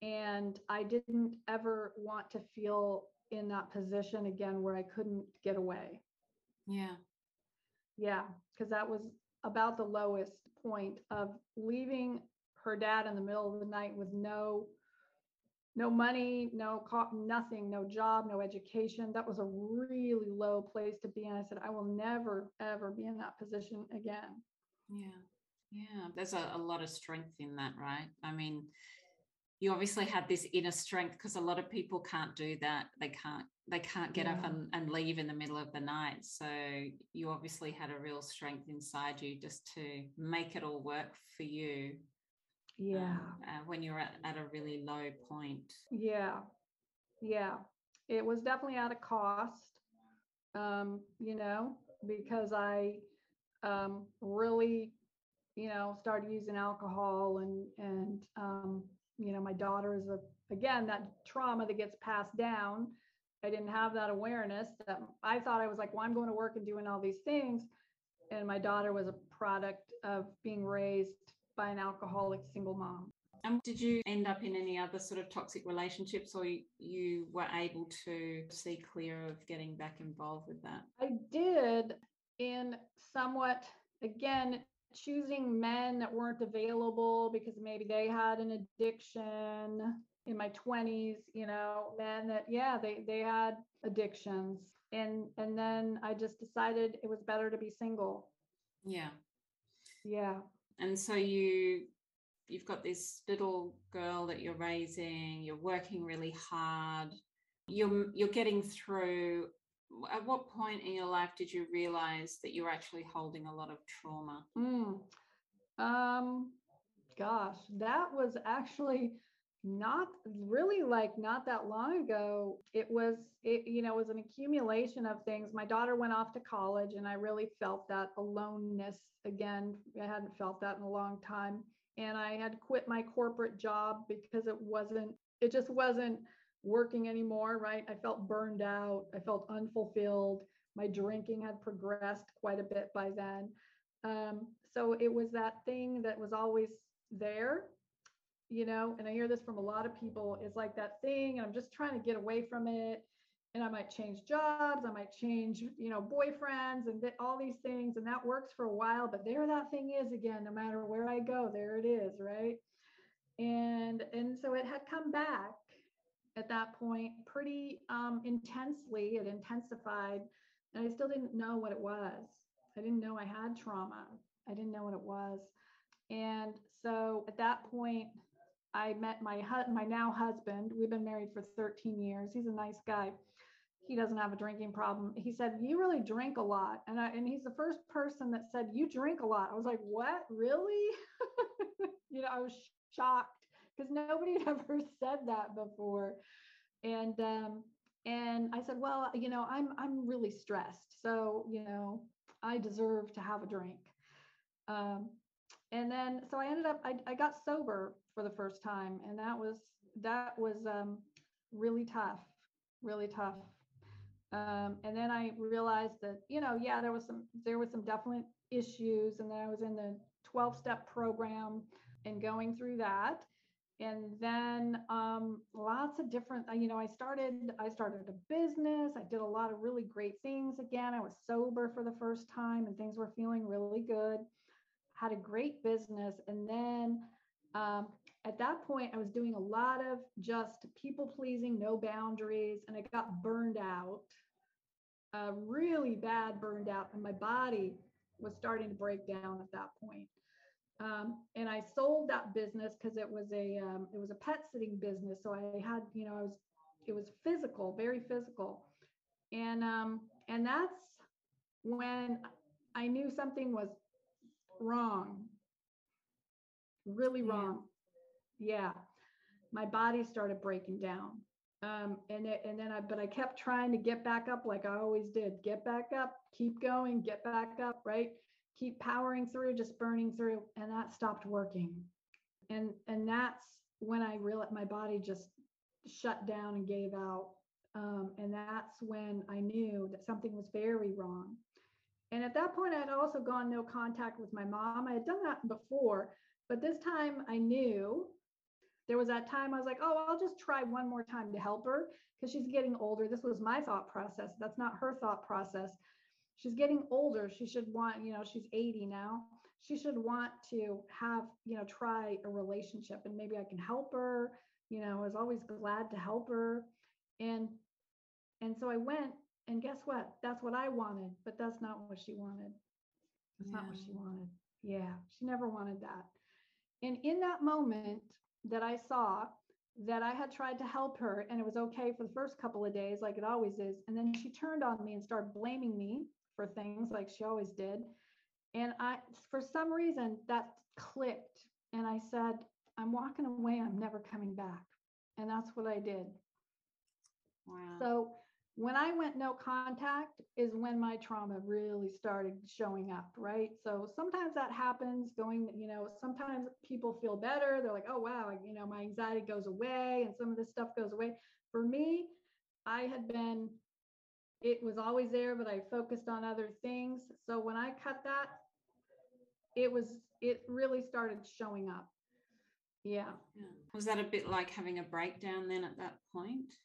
[0.00, 5.56] and I didn't ever want to feel in that position again where I couldn't get
[5.56, 6.00] away.
[6.66, 6.96] Yeah.
[7.96, 8.22] Yeah,
[8.56, 9.02] because that was
[9.44, 12.20] about the lowest point of leaving
[12.64, 14.66] her dad in the middle of the night with no
[15.78, 19.12] no money, no co- nothing, no job, no education.
[19.14, 21.24] That was a really low place to be.
[21.24, 24.42] And I said, I will never, ever be in that position again.
[24.90, 25.20] Yeah.
[25.70, 26.08] Yeah.
[26.16, 28.08] There's a, a lot of strength in that, right?
[28.24, 28.64] I mean,
[29.60, 32.86] you obviously had this inner strength because a lot of people can't do that.
[33.00, 34.32] They can't, they can't get yeah.
[34.32, 36.24] up and, and leave in the middle of the night.
[36.24, 36.46] So
[37.12, 41.44] you obviously had a real strength inside you just to make it all work for
[41.44, 41.92] you
[42.78, 42.96] yeah.
[43.12, 45.74] um, uh, when you're at, at a really low point.
[45.90, 46.36] Yeah.
[47.20, 47.54] Yeah.
[48.08, 49.70] It was definitely at a cost
[50.54, 52.94] um you know because i
[53.64, 54.92] um really
[55.56, 58.82] you know started using alcohol and and um
[59.18, 60.18] you know my daughter is a
[60.52, 62.86] again that trauma that gets passed down.
[63.44, 66.34] I didn't have that awareness that i thought i was like well i'm going to
[66.34, 67.62] work and doing all these things.
[68.30, 73.12] And my daughter was a product of being raised by an alcoholic single mom.
[73.44, 76.44] And did you end up in any other sort of toxic relationships or
[76.78, 80.84] you were able to see clear of getting back involved with that?
[81.00, 81.94] I did
[82.38, 82.76] in
[83.12, 83.64] somewhat,
[84.02, 84.60] again,
[84.94, 91.46] choosing men that weren't available because maybe they had an addiction in my 20s you
[91.46, 94.58] know men that yeah they they had addictions
[94.92, 98.28] and and then i just decided it was better to be single
[98.84, 99.08] yeah
[100.04, 100.34] yeah
[100.78, 101.82] and so you
[102.48, 107.10] you've got this little girl that you're raising you're working really hard
[107.66, 109.46] you're you're getting through
[110.12, 113.70] at what point in your life did you realize that you're actually holding a lot
[113.70, 114.98] of trauma mm.
[115.78, 116.50] um
[117.18, 119.12] gosh that was actually
[119.64, 125.04] not really like not that long ago it was it you know was an accumulation
[125.04, 125.48] of things.
[125.52, 129.74] My daughter went off to college and i really felt that aloneness again.
[130.00, 131.64] I hadn't felt that in a long time.
[131.96, 136.20] And i had quit my corporate job because it wasn't it just wasn't
[136.62, 137.84] working anymore right?
[137.88, 139.06] I felt burned out.
[139.14, 140.42] I felt unfulfilled.
[140.76, 143.48] My drinking had progressed quite a bit by then.
[144.04, 146.68] Um, so it was that thing that was always
[147.10, 147.64] there
[148.50, 151.38] you know, and I hear this from a lot of people, it's like that thing,
[151.38, 153.04] and I'm just trying to get away from it.
[153.54, 157.56] And I might change jobs, I might change, you know, boyfriends and th- all these
[157.62, 157.96] things.
[157.96, 161.08] And that works for a while, but there that thing is again, no matter where
[161.08, 162.56] I go, there it is, right?
[163.38, 165.54] And and so it had come back
[166.36, 169.16] at that point pretty um, intensely.
[169.16, 170.20] It intensified,
[170.74, 172.12] and I still didn't know what it was.
[172.76, 174.06] I didn't know I had trauma.
[174.48, 175.40] I didn't know what it was.
[176.10, 178.08] And so at that point,
[178.74, 180.72] I met my hu- my now husband.
[180.78, 182.30] We've been married for 13 years.
[182.32, 183.12] He's a nice guy.
[183.86, 185.14] He doesn't have a drinking problem.
[185.16, 188.50] He said, "You really drink a lot," and I, and he's the first person that
[188.52, 190.26] said, "You drink a lot." I was like, "What?
[190.30, 190.90] Really?"
[192.10, 192.52] you know, I was
[192.94, 193.40] shocked
[193.76, 196.16] because nobody had ever said that before,
[196.84, 197.64] and um,
[198.06, 202.02] and I said, "Well, you know, I'm I'm really stressed, so you know,
[202.42, 203.80] I deserve to have a drink."
[204.68, 205.10] Um,
[205.72, 209.18] and then so I ended up I, I got sober for the first time, and
[209.18, 209.58] that was
[210.00, 210.98] that was um,
[211.52, 212.20] really tough,
[212.82, 213.36] really tough.
[214.32, 217.82] Um, and then I realized that you know yeah there was some there was some
[217.82, 219.96] definite issues, and then I was in the
[220.30, 221.62] 12 step program
[222.04, 223.20] and going through that.
[223.80, 228.92] And then um, lots of different you know i started i started a business.
[228.96, 230.58] I did a lot of really great things.
[230.58, 234.18] Again i was sober for the first time and things were feeling really good
[235.00, 237.00] had a great business and then
[237.54, 237.86] um,
[238.24, 242.76] at that point, I was doing a lot of just people pleasing, no boundaries, and
[242.76, 244.02] I got burned out,
[245.14, 247.74] uh, really bad burned out, and my body
[248.18, 250.08] was starting to break down at that point.
[250.80, 254.44] Um, and I sold that business because it was a um, it was a pet
[254.52, 255.18] sitting business.
[255.22, 256.36] So I had you know I was
[256.86, 258.66] it was physical, very physical,
[259.32, 260.74] and um, and that's
[261.62, 262.18] when
[262.74, 263.68] I knew something was
[264.60, 265.28] wrong
[266.88, 267.64] really wrong.
[268.38, 268.72] Yeah.
[269.52, 271.12] My body started breaking down.
[271.62, 274.64] Um, and it, and then I, but I kept trying to get back up like
[274.64, 275.32] I always did.
[275.42, 278.10] Get back up, keep going, get back up, right?
[278.58, 281.74] Keep powering through, just burning through, and that stopped working.
[282.50, 283.44] And and that's
[283.80, 285.28] when I realized my body just
[285.86, 287.30] shut down and gave out.
[287.74, 291.36] Um, and that's when I knew that something was very wrong.
[292.10, 294.88] And at that point, I had also gone no contact with my mom.
[294.88, 296.10] I had done that before,
[296.48, 298.06] but this time I knew
[298.88, 301.38] there was that time I was like, oh, I'll just try one more time to
[301.38, 303.06] help her because she's getting older.
[303.08, 304.30] This was my thought process.
[304.40, 305.70] That's not her thought process.
[306.36, 307.30] she's getting older.
[307.36, 309.24] She should want, you know, she's 80 now.
[309.60, 313.92] She should want to have, you know, try a relationship and maybe I can help
[313.92, 314.30] her.
[314.70, 316.64] You know, I was always glad to help her.
[317.20, 317.48] And
[318.40, 319.10] and so I went
[319.48, 320.12] and guess what?
[320.22, 322.52] That's what I wanted, but that's not what she wanted.
[323.38, 323.56] That's yeah.
[323.56, 324.28] not what she wanted.
[324.62, 326.06] Yeah, she never wanted that.
[326.82, 328.02] And in that moment
[328.44, 329.26] that I saw
[329.86, 332.64] that I had tried to help her and it was okay for the first couple
[332.64, 333.76] of days, like it always is.
[333.86, 337.50] And then she turned on me and started blaming me for things like she always
[337.50, 337.80] did.
[338.54, 338.98] And I,
[339.30, 341.46] for some reason, that clicked.
[341.72, 342.34] And I said,
[342.78, 343.60] I'm walking away.
[343.60, 344.64] I'm never coming back.
[345.16, 346.06] And that's what I did.
[347.46, 347.76] Wow.
[347.78, 348.10] So
[348.58, 353.50] when I went no contact is when my trauma really started showing up, right?
[353.62, 357.60] So sometimes that happens going, you know, sometimes people feel better.
[357.62, 360.70] They're like, oh, wow, you know, my anxiety goes away and some of this stuff
[360.76, 361.12] goes away.
[361.52, 362.06] For me,
[362.66, 363.48] I had been,
[364.42, 367.02] it was always there, but I focused on other things.
[367.28, 368.26] So when I cut that,
[369.54, 371.88] it was, it really started showing up.
[372.82, 373.04] Yeah.
[373.36, 373.44] yeah.
[373.72, 376.56] Was that a bit like having a breakdown then at that point?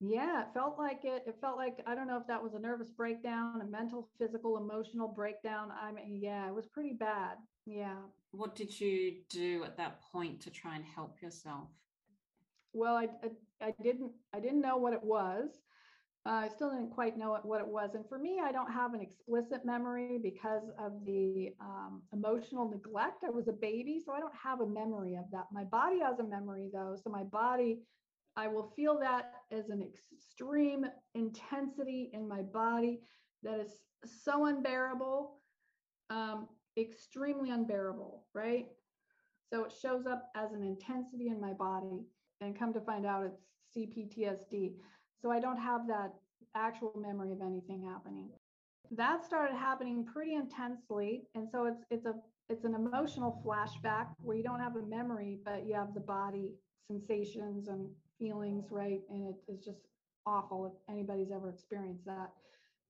[0.00, 1.24] Yeah, it felt like it.
[1.26, 4.58] It felt like I don't know if that was a nervous breakdown, a mental, physical,
[4.58, 5.70] emotional breakdown.
[5.70, 7.38] I mean, yeah, it was pretty bad.
[7.64, 7.96] Yeah.
[8.32, 11.68] What did you do at that point to try and help yourself?
[12.74, 13.08] Well, I
[13.62, 15.48] I, I didn't I didn't know what it was.
[16.26, 17.94] Uh, I still didn't quite know what it was.
[17.94, 23.22] And for me, I don't have an explicit memory because of the um, emotional neglect.
[23.24, 25.44] I was a baby, so I don't have a memory of that.
[25.52, 26.96] My body has a memory though.
[27.02, 27.78] So my body
[28.36, 33.00] I will feel that as an extreme intensity in my body
[33.42, 35.38] that is so unbearable,
[36.10, 38.66] um, extremely unbearable, right?
[39.52, 42.04] So it shows up as an intensity in my body,
[42.40, 43.40] and come to find out it's
[43.74, 44.74] CPTSD.
[45.22, 46.12] So I don't have that
[46.54, 48.28] actual memory of anything happening.
[48.90, 52.14] That started happening pretty intensely, and so it's it's a
[52.48, 56.54] it's an emotional flashback where you don't have a memory, but you have the body
[56.88, 59.00] sensations and feelings, right?
[59.10, 59.80] And it is just
[60.26, 62.30] awful if anybody's ever experienced that.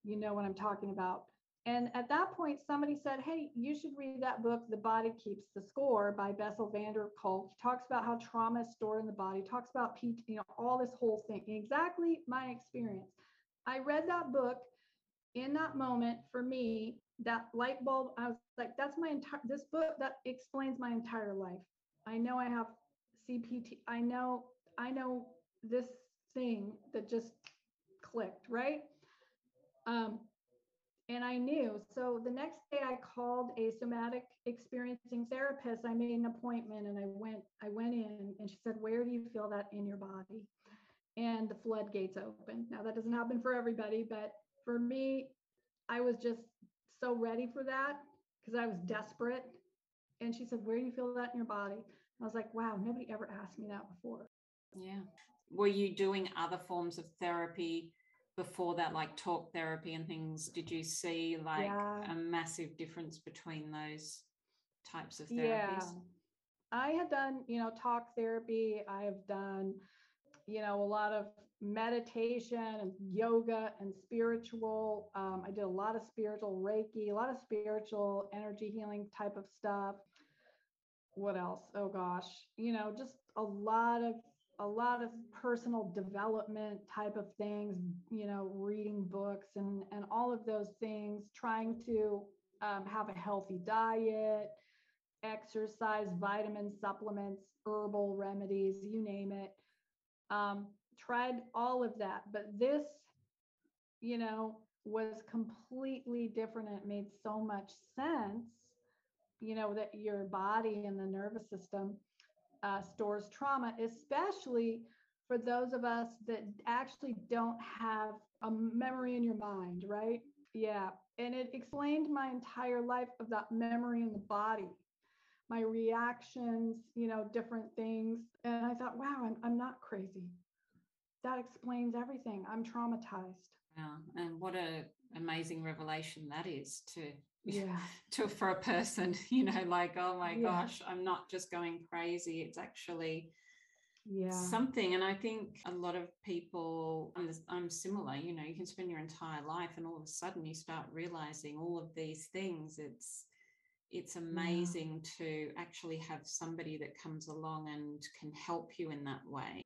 [0.05, 1.25] You know what I'm talking about.
[1.67, 5.47] And at that point, somebody said, Hey, you should read that book, The Body Keeps
[5.55, 7.51] the Score by Bessel van der Kolk.
[7.57, 10.43] He talks about how trauma is stored in the body, talks about, P- you know,
[10.59, 11.43] all this whole thing.
[11.49, 13.09] Exactly my experience.
[13.67, 14.59] I read that book
[15.35, 19.65] in that moment for me, that light bulb, I was like, that's my entire, this
[19.73, 21.61] book that explains my entire life.
[22.07, 22.67] I know I have
[23.29, 24.45] CPT, I know
[24.79, 25.27] I know
[25.63, 25.87] this
[26.35, 27.33] thing that just
[28.03, 28.81] clicked, right?
[29.87, 30.21] Um,
[31.09, 31.81] and I knew.
[31.95, 35.85] So the next day I called a somatic experiencing therapist.
[35.87, 39.11] I made an appointment and I went, I went in and she said, Where do
[39.11, 40.43] you feel that in your body?
[41.17, 42.67] And the floodgates opened.
[42.71, 44.33] Now that doesn't happen for everybody, but
[44.65, 45.29] for me,
[45.89, 46.41] I was just
[47.01, 47.99] so ready for that
[48.45, 49.45] because I was desperate.
[50.21, 51.85] And she said, Where do you feel that in your body?
[52.21, 54.27] I was like, wow, nobody ever asked me that before.
[54.77, 55.01] Yeah.
[55.51, 57.93] Were you doing other forms of therapy
[58.37, 60.49] before that, like talk therapy and things?
[60.49, 62.11] Did you see like yeah.
[62.11, 64.23] a massive difference between those
[64.91, 65.39] types of therapies?
[65.39, 65.81] Yeah.
[66.73, 68.83] I had done, you know, talk therapy.
[68.89, 69.75] I have done,
[70.47, 71.27] you know, a lot of
[71.63, 75.11] meditation and yoga and spiritual.
[75.15, 79.37] Um, I did a lot of spiritual Reiki, a lot of spiritual energy healing type
[79.37, 79.95] of stuff.
[81.15, 81.63] What else?
[81.75, 84.15] Oh gosh, you know, just a lot of
[84.59, 87.77] a lot of personal development type of things,
[88.11, 92.23] you know, reading books and and all of those things, trying to
[92.63, 94.51] um, have a healthy diet,
[95.23, 99.53] exercise, vitamin supplements, herbal remedies, you name it.
[100.31, 100.67] Um,
[100.99, 102.85] tried all of that, but this,
[104.01, 106.69] you know, was completely different.
[106.69, 108.47] It made so much sense,
[109.41, 111.97] you know, that your body and the nervous system
[112.67, 114.81] uh, stores trauma, especially
[115.29, 120.21] for those of us that actually don't have a memory in your mind, right?
[120.53, 120.91] Yeah.
[121.19, 124.71] And it explained my entire life of that memory in the body,
[125.49, 128.19] my reactions, you know, different things.
[128.45, 130.25] And I thought, wow, I'm, I'm not crazy.
[131.23, 132.45] That explains everything.
[132.51, 133.51] I'm traumatized.
[133.77, 134.23] Yeah.
[134.23, 134.85] And what a
[135.17, 137.03] amazing revelation that is to
[137.55, 137.79] yeah.
[138.13, 140.43] to for a person you know like oh my yeah.
[140.43, 143.31] gosh i'm not just going crazy it's actually
[144.09, 144.31] yeah.
[144.31, 144.95] something.
[144.95, 148.67] And i think a lot of people I'm, um, I'm similar you know you can
[148.67, 152.29] spend your entire life and all of a sudden you start realizing all of these
[152.33, 152.79] things.
[152.79, 153.25] It's
[153.93, 155.27] it's amazing yeah.
[155.27, 159.66] to actually have somebody that comes along and can help you in that way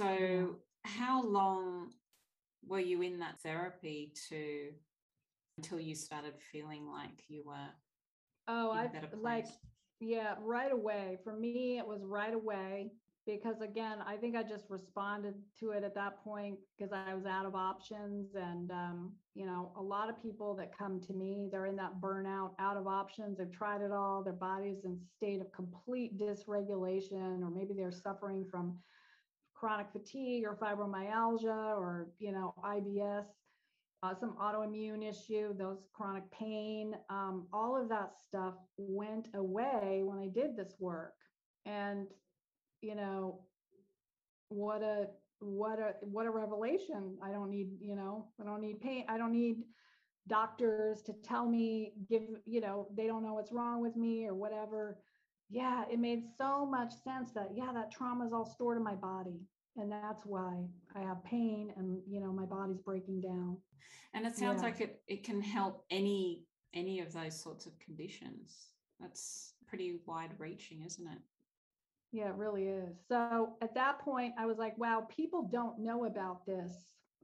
[0.00, 1.90] So, how long
[2.66, 4.70] were you in that therapy to
[5.58, 7.68] until you started feeling like you were?
[8.48, 9.44] Oh, I like,
[10.00, 11.18] yeah, right away.
[11.22, 12.92] For me, it was right away
[13.26, 17.26] because again, I think I just responded to it at that point because I was
[17.26, 18.34] out of options.
[18.34, 22.00] And, um, you know, a lot of people that come to me, they're in that
[22.00, 23.36] burnout, out of options.
[23.36, 24.24] They've tried it all.
[24.24, 28.78] Their body's in state of complete dysregulation, or maybe they're suffering from
[29.60, 33.26] chronic fatigue or fibromyalgia or, you know, IBS
[34.02, 40.18] uh, some autoimmune issue, those chronic pain, um, all of that stuff went away when
[40.18, 41.12] I did this work.
[41.66, 42.06] And,
[42.80, 43.44] you know,
[44.48, 45.08] what a
[45.40, 47.18] what a what a revelation.
[47.22, 49.04] I don't need, you know, I don't need pain.
[49.08, 49.56] I don't need
[50.28, 54.34] doctors to tell me, give, you know, they don't know what's wrong with me or
[54.34, 54.98] whatever.
[55.50, 58.94] Yeah, it made so much sense that yeah, that trauma is all stored in my
[58.94, 59.40] body.
[59.76, 63.56] And that's why I have pain and you know my body's breaking down.
[64.14, 64.68] And it sounds Yeah.
[64.68, 68.68] like it, it can help any any of those sorts of conditions.
[69.00, 71.18] That's pretty wide reaching, isn't it?
[72.12, 72.96] Yeah, it really is.
[73.08, 76.70] So at that point, I was like, wow, people don't know about this.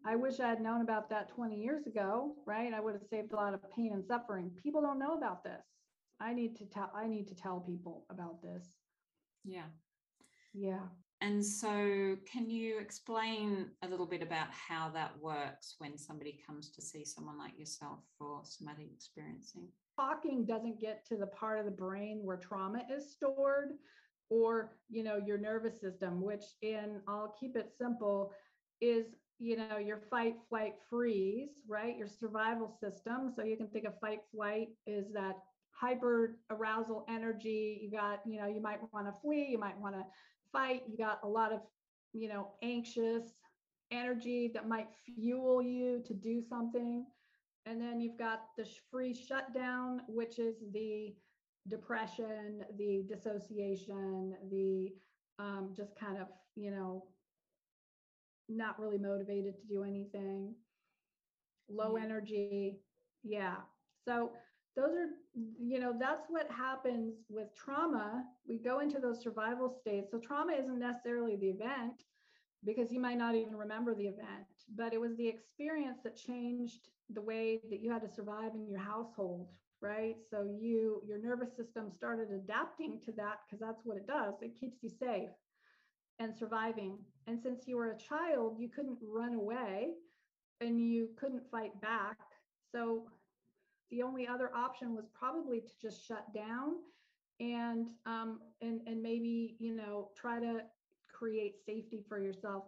[0.05, 2.73] I wish I had known about that 20 years ago, right?
[2.73, 4.51] I would have saved a lot of pain and suffering.
[4.63, 5.65] People don't know about this.
[6.21, 8.77] I need to tell I need to tell people about this.
[9.45, 9.67] Yeah.
[10.55, 10.87] Yeah.
[11.23, 16.71] And so, can you explain a little bit about how that works when somebody comes
[16.73, 19.69] to see someone like yourself for somatic experiencing?
[19.97, 23.71] talking doesn't get to the part of the brain where trauma is stored
[24.29, 28.33] or you know your nervous system which in i'll keep it simple
[28.81, 29.07] is
[29.39, 33.99] you know your fight flight freeze right your survival system so you can think of
[34.01, 35.37] fight flight is that
[35.81, 39.95] hyper arousal energy you got you know you might want to flee you might want
[39.95, 40.05] to
[40.53, 41.61] fight you got a lot of
[42.13, 43.35] you know anxious
[43.91, 47.07] energy that might fuel you to do something
[47.67, 51.15] and then you've got the free shutdown, which is the
[51.69, 54.95] depression, the dissociation, the
[55.39, 57.05] um, just kind of, you know,
[58.49, 60.55] not really motivated to do anything,
[61.69, 62.05] low Yeah.
[62.05, 62.83] energy.
[63.23, 63.65] Yeah.
[64.05, 64.33] So
[64.77, 68.25] those are, you know, that's what happens with trauma.
[68.47, 70.11] We go into those survival states.
[70.11, 72.05] So trauma isn't necessarily the event
[72.65, 76.89] because you might not even remember the event, but it was the experience that changed
[77.11, 79.49] the way that you had to survive in your household,
[79.81, 80.17] right?
[80.31, 84.35] So you your nervous system started adapting to that because that's what it does.
[84.43, 85.31] It keeps you safe
[86.19, 86.99] and surviving.
[87.27, 89.91] And since you were a child, you couldn't run away
[90.61, 92.19] and you couldn't fight back.
[92.73, 93.09] So
[93.91, 96.75] the only other option was probably to just shut down
[97.41, 100.61] and um and and maybe you know try to
[101.13, 102.65] create safety for yourself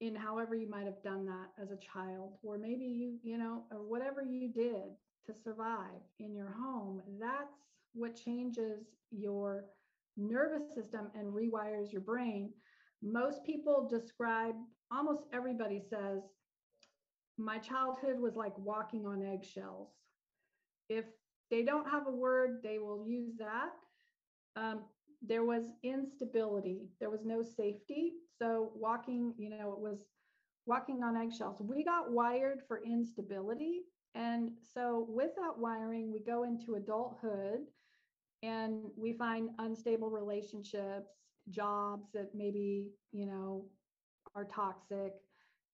[0.00, 3.64] in however you might have done that as a child or maybe you you know
[3.70, 4.92] or whatever you did
[5.24, 7.54] to survive in your home that's
[7.94, 9.64] what changes your
[10.16, 12.50] nervous system and rewires your brain.
[13.02, 14.54] Most people describe
[14.92, 16.22] almost everybody says
[17.36, 19.88] my childhood was like walking on eggshells
[20.88, 21.04] if
[21.50, 23.70] they don't have a word they will use that.
[24.56, 24.82] Um,
[25.22, 26.90] there was instability.
[27.00, 28.14] There was no safety.
[28.38, 30.04] So walking you know it was
[30.66, 31.60] walking on eggshells.
[31.60, 33.82] We got wired for instability.
[34.14, 37.60] And so with that wiring we go into adulthood
[38.42, 41.12] and we find unstable relationships
[41.50, 43.66] jobs that maybe you know
[44.34, 45.12] are toxic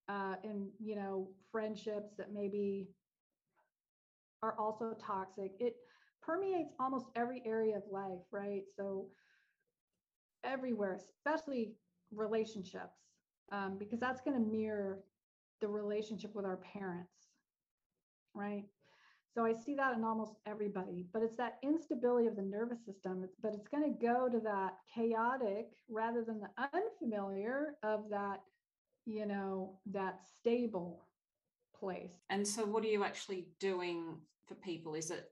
[0.09, 2.89] uh, and you know friendships that maybe
[4.43, 5.77] are also toxic it
[6.23, 9.07] permeates almost every area of life right so
[10.45, 11.73] everywhere, especially
[12.13, 12.99] relationships,
[13.53, 15.01] um, because that's going to mirror
[15.61, 17.29] the relationship with our parents,
[18.35, 18.65] right?
[19.35, 23.29] So I see that in almost everybody, but it's that instability of the nervous system,
[23.43, 28.41] but it's going to go to that chaotic rather than the unfamiliar of that,
[29.07, 31.05] you know, that stable
[31.81, 32.13] place.
[32.29, 34.17] And so what are you actually doing
[34.47, 34.95] for people?
[34.95, 35.31] Is it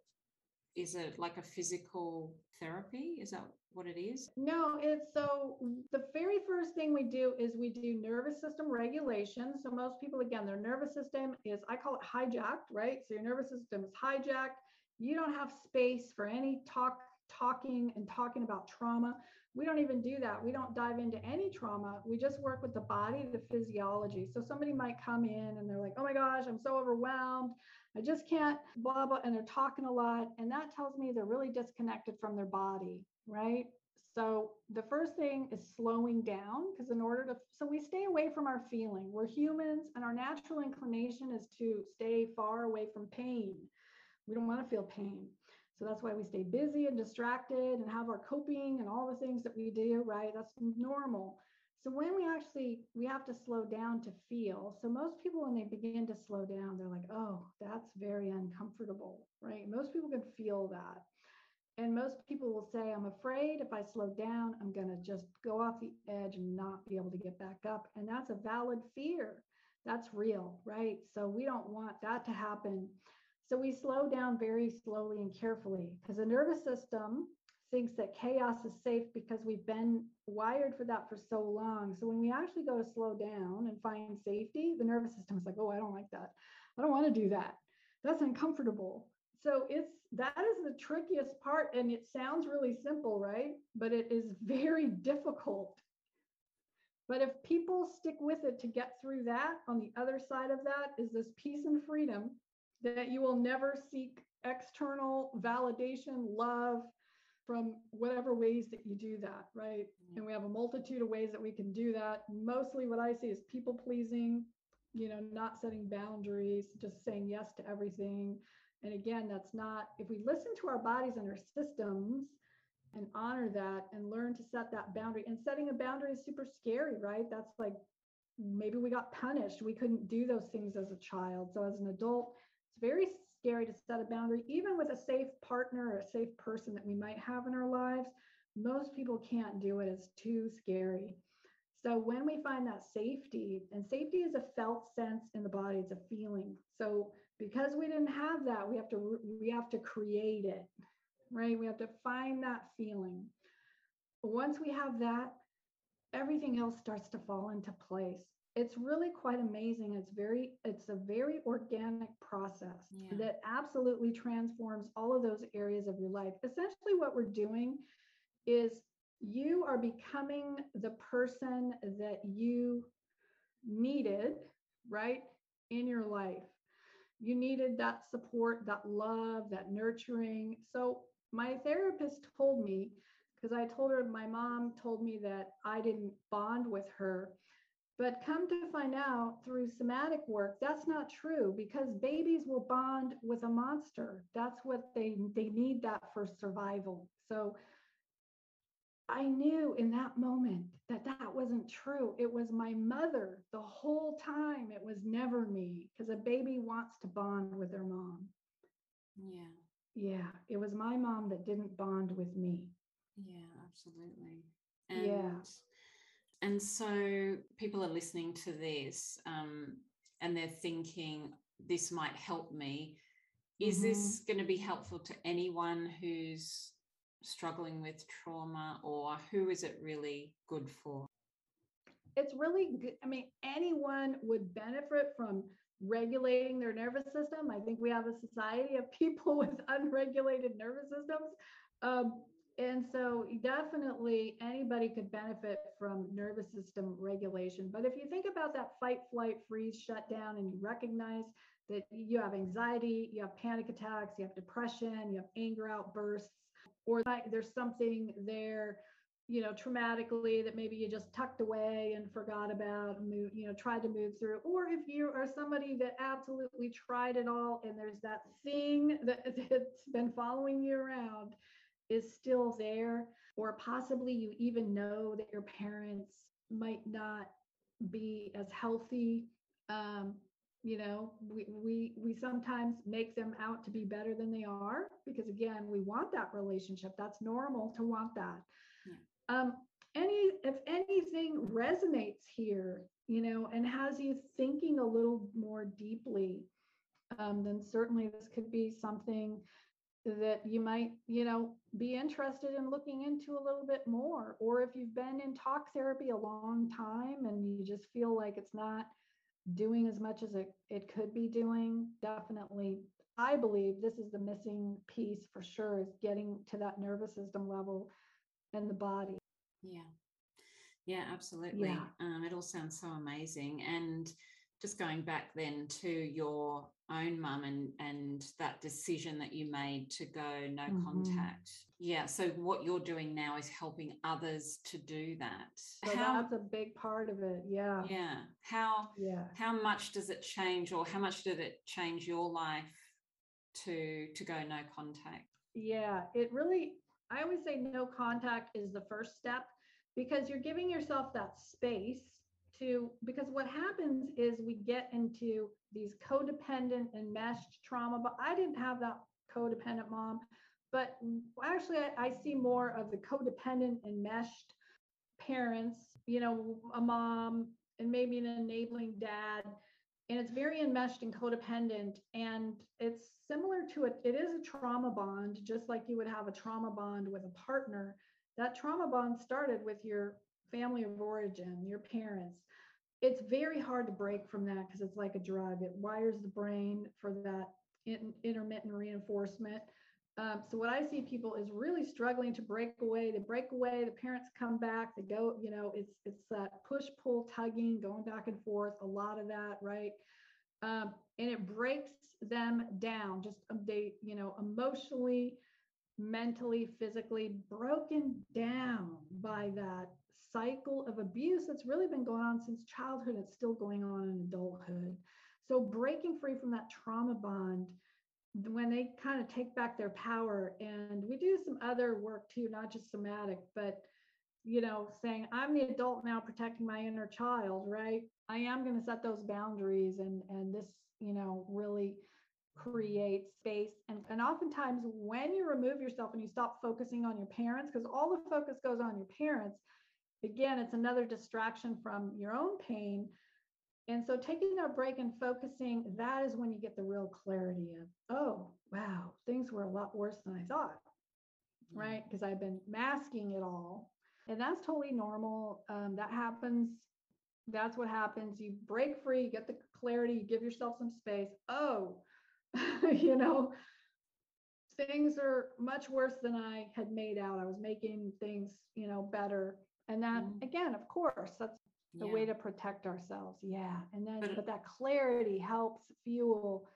[0.74, 3.16] is it like a physical therapy?
[3.20, 4.30] Is that what it is?
[4.36, 5.56] No, it's so
[5.92, 9.54] the very first thing we do is we do nervous system regulation.
[9.62, 13.00] So most people, again, their nervous system is, I call it hijacked, right?
[13.06, 14.58] So your nervous system is hijacked.
[14.98, 16.98] You don't have space for any talk
[17.30, 19.14] talking and talking about trauma.
[19.54, 20.44] We don't even do that.
[20.44, 22.00] We don't dive into any trauma.
[22.04, 24.28] We just work with the body, the physiology.
[24.32, 27.50] So somebody might come in and they're like, oh my gosh, I'm so overwhelmed.
[27.96, 29.18] I just can't, blah, blah.
[29.24, 30.28] And they're talking a lot.
[30.38, 33.64] And that tells me they're really disconnected from their body, right?
[34.14, 38.30] So the first thing is slowing down because in order to, so we stay away
[38.34, 39.10] from our feeling.
[39.12, 43.54] We're humans and our natural inclination is to stay far away from pain.
[44.26, 45.26] We don't want to feel pain.
[45.78, 49.24] So that's why we stay busy and distracted and have our coping and all the
[49.24, 50.32] things that we do, right?
[50.34, 51.38] That's normal.
[51.84, 54.76] So when we actually we have to slow down to feel.
[54.82, 59.26] So most people when they begin to slow down, they're like, "Oh, that's very uncomfortable."
[59.40, 59.68] Right?
[59.68, 61.04] Most people can feel that.
[61.78, 65.26] And most people will say, I'm afraid if I slow down, I'm going to just
[65.44, 67.86] go off the edge and not be able to get back up.
[67.94, 69.44] And that's a valid fear.
[69.86, 70.96] That's real, right?
[71.14, 72.88] So we don't want that to happen.
[73.48, 77.28] So we slow down very slowly and carefully because the nervous system
[77.70, 81.96] thinks that chaos is safe because we've been wired for that for so long.
[81.98, 85.46] So when we actually go to slow down and find safety, the nervous system is
[85.46, 86.32] like, oh, I don't like that.
[86.78, 87.54] I don't want to do that.
[88.04, 89.06] That's uncomfortable.
[89.42, 91.74] So it's that is the trickiest part.
[91.74, 93.52] And it sounds really simple, right?
[93.74, 95.74] But it is very difficult.
[97.08, 100.58] But if people stick with it to get through that, on the other side of
[100.64, 102.30] that is this peace and freedom
[102.82, 106.82] that you will never seek external validation, love
[107.46, 109.86] from whatever ways that you do that, right?
[110.14, 112.22] And we have a multitude of ways that we can do that.
[112.30, 114.44] Mostly what I see is people pleasing,
[114.94, 118.36] you know, not setting boundaries, just saying yes to everything.
[118.82, 122.26] And again, that's not, if we listen to our bodies and our systems
[122.94, 126.44] and honor that and learn to set that boundary, and setting a boundary is super
[126.44, 127.24] scary, right?
[127.30, 127.74] That's like
[128.38, 129.62] maybe we got punished.
[129.62, 131.50] We couldn't do those things as a child.
[131.52, 132.34] So as an adult,
[132.78, 133.08] it's very
[133.38, 136.86] scary to set a boundary, even with a safe partner or a safe person that
[136.86, 138.08] we might have in our lives.
[138.56, 141.16] Most people can't do it, it's too scary.
[141.82, 145.78] So when we find that safety, and safety is a felt sense in the body,
[145.78, 146.54] it's a feeling.
[146.76, 150.64] So because we didn't have that, we have to we have to create it,
[151.30, 151.58] right?
[151.58, 153.24] We have to find that feeling.
[154.22, 155.32] Once we have that,
[156.12, 159.94] everything else starts to fall into place it's really quite amazing.
[159.96, 163.16] It's very it's a very organic process yeah.
[163.16, 166.32] that absolutely transforms all of those areas of your life.
[166.44, 167.78] Essentially what we're doing
[168.48, 168.80] is
[169.20, 172.84] you are becoming the person that you
[173.64, 174.32] needed
[174.90, 175.22] right
[175.70, 176.48] in your life.
[177.20, 180.56] You needed that support that love that nurturing.
[180.72, 181.02] So
[181.32, 182.90] my therapist told me
[183.40, 187.28] because i told her my mom told me that i didn't bond with her
[187.98, 193.14] but come to find out through somatic work, that's not true because babies will bond
[193.22, 194.24] with a monster.
[194.34, 197.08] That's what they they need that for survival.
[197.28, 197.54] So
[199.08, 202.14] I knew in that moment that that wasn't true.
[202.18, 204.70] It was my mother the whole time.
[204.72, 208.22] It was never me because a baby wants to bond with their mom.
[209.16, 209.52] Yeah.
[209.94, 210.30] Yeah.
[210.48, 212.68] It was my mom that didn't bond with me.
[213.16, 214.44] Yeah, absolutely.
[214.88, 215.40] And yeah
[216.42, 219.74] and so people are listening to this um,
[220.20, 221.32] and they're thinking
[221.68, 222.96] this might help me.
[223.60, 223.88] Is mm-hmm.
[223.88, 226.72] this going to be helpful to anyone who's
[227.22, 231.06] struggling with trauma or who is it really good for?
[232.16, 235.44] It's really good i mean anyone would benefit from
[235.80, 237.50] regulating their nervous system.
[237.50, 241.30] I think we have a society of people with unregulated nervous systems.
[241.82, 242.22] Um,
[242.58, 247.70] and so definitely anybody could benefit from nervous system regulation.
[247.72, 251.24] But if you think about that fight flight freeze shutdown and you recognize
[251.68, 256.30] that you have anxiety you have panic attacks you have depression you have anger outbursts
[256.86, 258.78] or there's something there
[259.28, 263.52] you know traumatically that maybe you just tucked away and forgot about move, you know
[263.52, 264.38] tried to move through.
[264.42, 269.24] Or if you are somebody that absolutely tried it all and there's that thing that,
[269.50, 271.34] that's been following you around
[271.88, 277.28] is still there, or possibly you even know that your parents might not
[277.90, 279.24] be as healthy.
[279.68, 280.14] Um,
[280.64, 284.88] you know, we, we we sometimes make them out to be better than they are
[285.06, 286.94] because again, we want that relationship.
[286.98, 288.42] That's normal to want that.
[288.86, 289.40] Yeah.
[289.40, 289.52] Um,
[289.94, 296.40] any if anything resonates here, you know, and has you thinking a little more deeply,
[297.18, 299.40] um, then certainly this could be something
[300.14, 304.36] that you might, you know, be interested in looking into a little bit more.
[304.40, 308.34] Or if you've been in talk therapy a long time and you just feel like
[308.36, 308.86] it's not
[309.54, 312.80] doing as much as it, it could be doing, definitely,
[313.16, 317.48] I believe this is the missing piece for sure is getting to that nervous system
[317.48, 317.90] level
[318.52, 319.18] and the body.
[319.62, 319.80] Yeah.
[320.86, 321.68] Yeah, absolutely.
[321.68, 321.84] Yeah.
[322.00, 323.62] Um, it all sounds so amazing.
[323.62, 324.10] And
[324.60, 329.90] just going back then to your own mum and and that decision that you made
[329.90, 330.84] to go no mm-hmm.
[330.84, 331.50] contact.
[331.78, 335.50] Yeah so what you're doing now is helping others to do that.
[335.54, 337.82] So how, that's a big part of it yeah.
[337.88, 339.24] Yeah how yeah.
[339.34, 342.64] how much does it change or how much did it change your life
[343.64, 345.26] to to go no contact?
[345.54, 346.72] Yeah it really
[347.10, 349.46] i always say no contact is the first step
[349.96, 352.02] because you're giving yourself that space
[352.58, 358.34] to because what happens is we get into these codependent and meshed trauma but i
[358.34, 358.98] didn't have that
[359.34, 360.18] codependent mom
[360.72, 360.96] but
[361.44, 364.54] actually I, I see more of the codependent and meshed
[365.20, 367.48] parents you know a mom
[367.78, 369.44] and maybe an enabling dad
[370.10, 374.90] and it's very enmeshed and codependent and it's similar to it it is a trauma
[374.90, 377.96] bond just like you would have a trauma bond with a partner
[378.38, 380.16] that trauma bond started with your
[380.50, 382.44] family of origin, your parents.
[383.00, 385.62] It's very hard to break from that because it's like a drug.
[385.62, 387.46] It wires the brain for that
[387.86, 389.62] in, intermittent reinforcement.
[390.18, 393.12] Um, so what I see people is really struggling to break away.
[393.12, 393.84] They break away.
[393.84, 394.96] The parents come back.
[394.96, 395.36] They go.
[395.40, 398.74] You know, it's it's that push pull tugging, going back and forth.
[398.82, 399.92] A lot of that, right?
[400.62, 403.22] Um, and it breaks them down.
[403.22, 405.34] Just um, they, you know, emotionally,
[405.98, 409.86] mentally, physically broken down by that
[410.32, 413.16] cycle of abuse that's really been going on since childhood.
[413.18, 414.96] It's still going on in adulthood.
[415.46, 417.66] So, breaking free from that trauma bond
[418.46, 422.48] when they kind of take back their power, and we do some other work too,
[422.50, 423.80] not just somatic, but
[424.44, 428.02] you know, saying, I'm the adult now protecting my inner child, right?
[428.28, 430.66] I am going to set those boundaries, and and this,
[431.00, 431.96] you know, really
[432.56, 433.70] create space.
[433.88, 437.86] And, and oftentimes, when you remove yourself and you stop focusing on your parents, because
[437.86, 439.58] all the focus goes on your parents,
[440.24, 443.08] again, it's another distraction from your own pain.
[443.88, 447.70] And so, taking a break and focusing, that is when you get the real clarity
[447.80, 450.80] of, oh, wow, things were a lot worse than I thought,
[451.72, 451.78] mm-hmm.
[451.78, 452.04] right?
[452.04, 453.90] Because I've been masking it all.
[454.28, 455.64] And that's totally normal.
[455.70, 456.68] Um, that happens.
[457.50, 458.38] That's what happens.
[458.38, 461.30] You break free, you get the clarity, you give yourself some space.
[461.48, 461.96] Oh,
[462.92, 463.52] you know,
[464.86, 467.38] things are much worse than I had made out.
[467.38, 469.56] I was making things, you know, better.
[469.88, 470.42] And that, mm.
[470.42, 471.58] again, of course, that's
[471.94, 472.12] the yeah.
[472.12, 473.38] way to protect ourselves.
[473.42, 473.76] Yeah.
[473.92, 476.68] And then, but, but that clarity helps fuel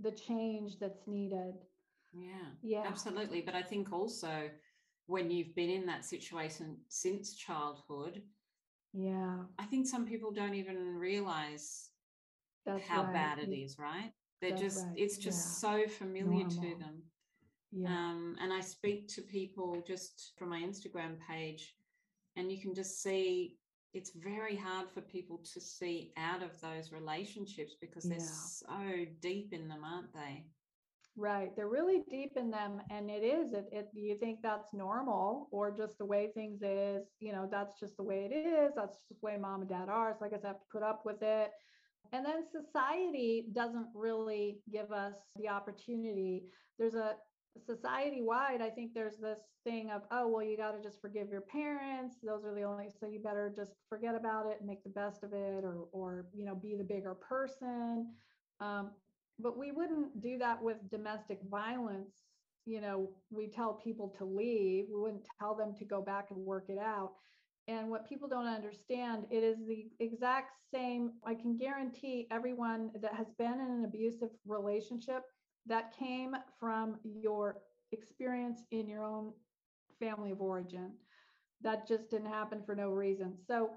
[0.00, 1.54] the change that's needed.
[2.12, 2.48] Yeah.
[2.62, 2.84] Yeah.
[2.86, 3.40] Absolutely.
[3.40, 4.48] But I think also
[5.06, 8.22] when you've been in that situation since childhood,
[8.92, 9.36] yeah.
[9.58, 11.90] I think some people don't even realize
[12.66, 13.12] that's how right.
[13.12, 14.12] bad it is, right?
[14.40, 14.94] They're That's just, right.
[14.96, 15.84] it's just yeah.
[15.84, 16.50] so familiar Normal.
[16.50, 17.02] to them.
[17.72, 17.88] Yeah.
[17.88, 21.74] Um, and I speak to people just from my Instagram page,
[22.36, 23.56] and you can just see
[23.92, 28.24] it's very hard for people to see out of those relationships because they're yeah.
[28.24, 30.44] so deep in them, aren't they?
[31.16, 31.54] Right.
[31.56, 32.80] They're really deep in them.
[32.88, 37.02] And it is, it, it you think that's normal or just the way things is,
[37.18, 38.72] you know, that's just the way it is.
[38.76, 40.14] That's just the way mom and dad are.
[40.18, 41.50] So I guess I have to put up with it.
[42.12, 46.44] And then society doesn't really give us the opportunity.
[46.78, 47.14] There's a
[47.58, 51.28] society wide, I think there's this thing of, oh, well, you got to just forgive
[51.30, 52.16] your parents.
[52.22, 55.24] Those are the only, so you better just forget about it and make the best
[55.24, 58.12] of it or, or, you know, be the bigger person.
[58.60, 58.90] Um,
[59.38, 62.14] but we wouldn't do that with domestic violence.
[62.66, 66.38] You know, we tell people to leave, we wouldn't tell them to go back and
[66.38, 67.12] work it out.
[67.68, 71.12] And what people don't understand, it is the exact same.
[71.24, 75.22] I can guarantee everyone that has been in an abusive relationship
[75.66, 77.58] that came from your
[77.92, 79.32] experience in your own
[79.98, 80.92] family of origin.
[81.62, 83.36] That just didn't happen for no reason.
[83.46, 83.70] So,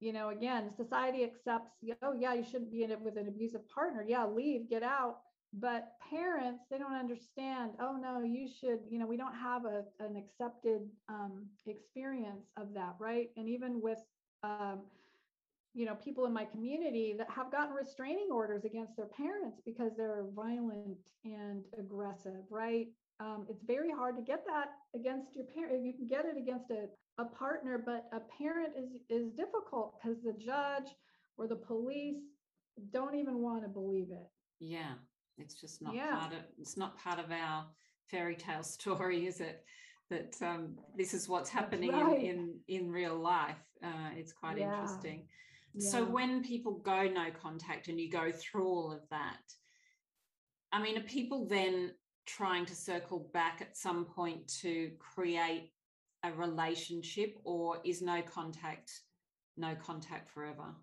[0.00, 3.68] you know, again, society accepts, oh, yeah, you shouldn't be in it with an abusive
[3.68, 4.04] partner.
[4.06, 5.18] Yeah, leave, get out.
[5.52, 9.84] but parents they don't understand oh no you should you know we don't have a,
[10.00, 13.98] an accepted um, experience of that right and even with
[14.42, 14.80] um,
[15.74, 19.92] you know people in my community that have gotten restraining orders against their parents because
[19.96, 22.86] they're violent and aggressive right
[23.20, 26.70] um, it's very hard to get that against your parent you can get it against
[26.70, 26.86] a,
[27.22, 30.90] a partner but a parent is is difficult because the judge
[31.38, 32.22] or the police
[32.92, 34.28] don't even want to believe it
[34.60, 34.92] yeah
[35.38, 36.18] it's just not yeah.
[36.18, 37.64] part of it's not part of our
[38.10, 39.64] fairy tale story is it
[40.10, 42.18] that um, this is what's happening right.
[42.18, 44.64] in, in in real life uh, it's quite yeah.
[44.64, 45.24] interesting
[45.74, 45.90] yeah.
[45.90, 49.42] so when people go no contact and you go through all of that
[50.72, 51.92] i mean are people then
[52.26, 55.72] trying to circle back at some point to create
[56.24, 58.90] a relationship or is no contact
[59.56, 60.74] no contact forever?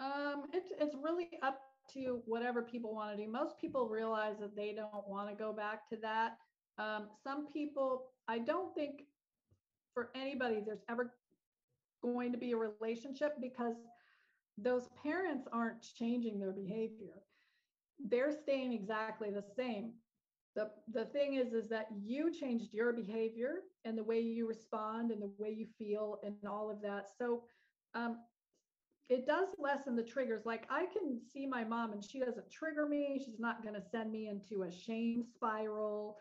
[0.00, 1.60] Um it, it's really up
[1.94, 3.30] to whatever people want to do.
[3.30, 6.38] Most people realize that they don't want to go back to that.
[6.78, 9.04] Um, some people i don't think
[9.94, 11.14] for anybody there's ever
[12.02, 13.76] going to be a relationship because
[14.58, 17.22] those parents aren't changing their behavior.
[17.98, 19.92] They're staying exactly the same.
[20.54, 25.10] The, the thing is is that you changed your behavior and the way you respond
[25.10, 27.08] and the way you feel and all of that.
[27.18, 27.42] So
[27.94, 28.18] um,
[29.10, 30.46] it does lessen the triggers.
[30.46, 33.20] Like i can see my mom and she doesn't trigger me.
[33.24, 36.16] She's not going to send me into a shame spiral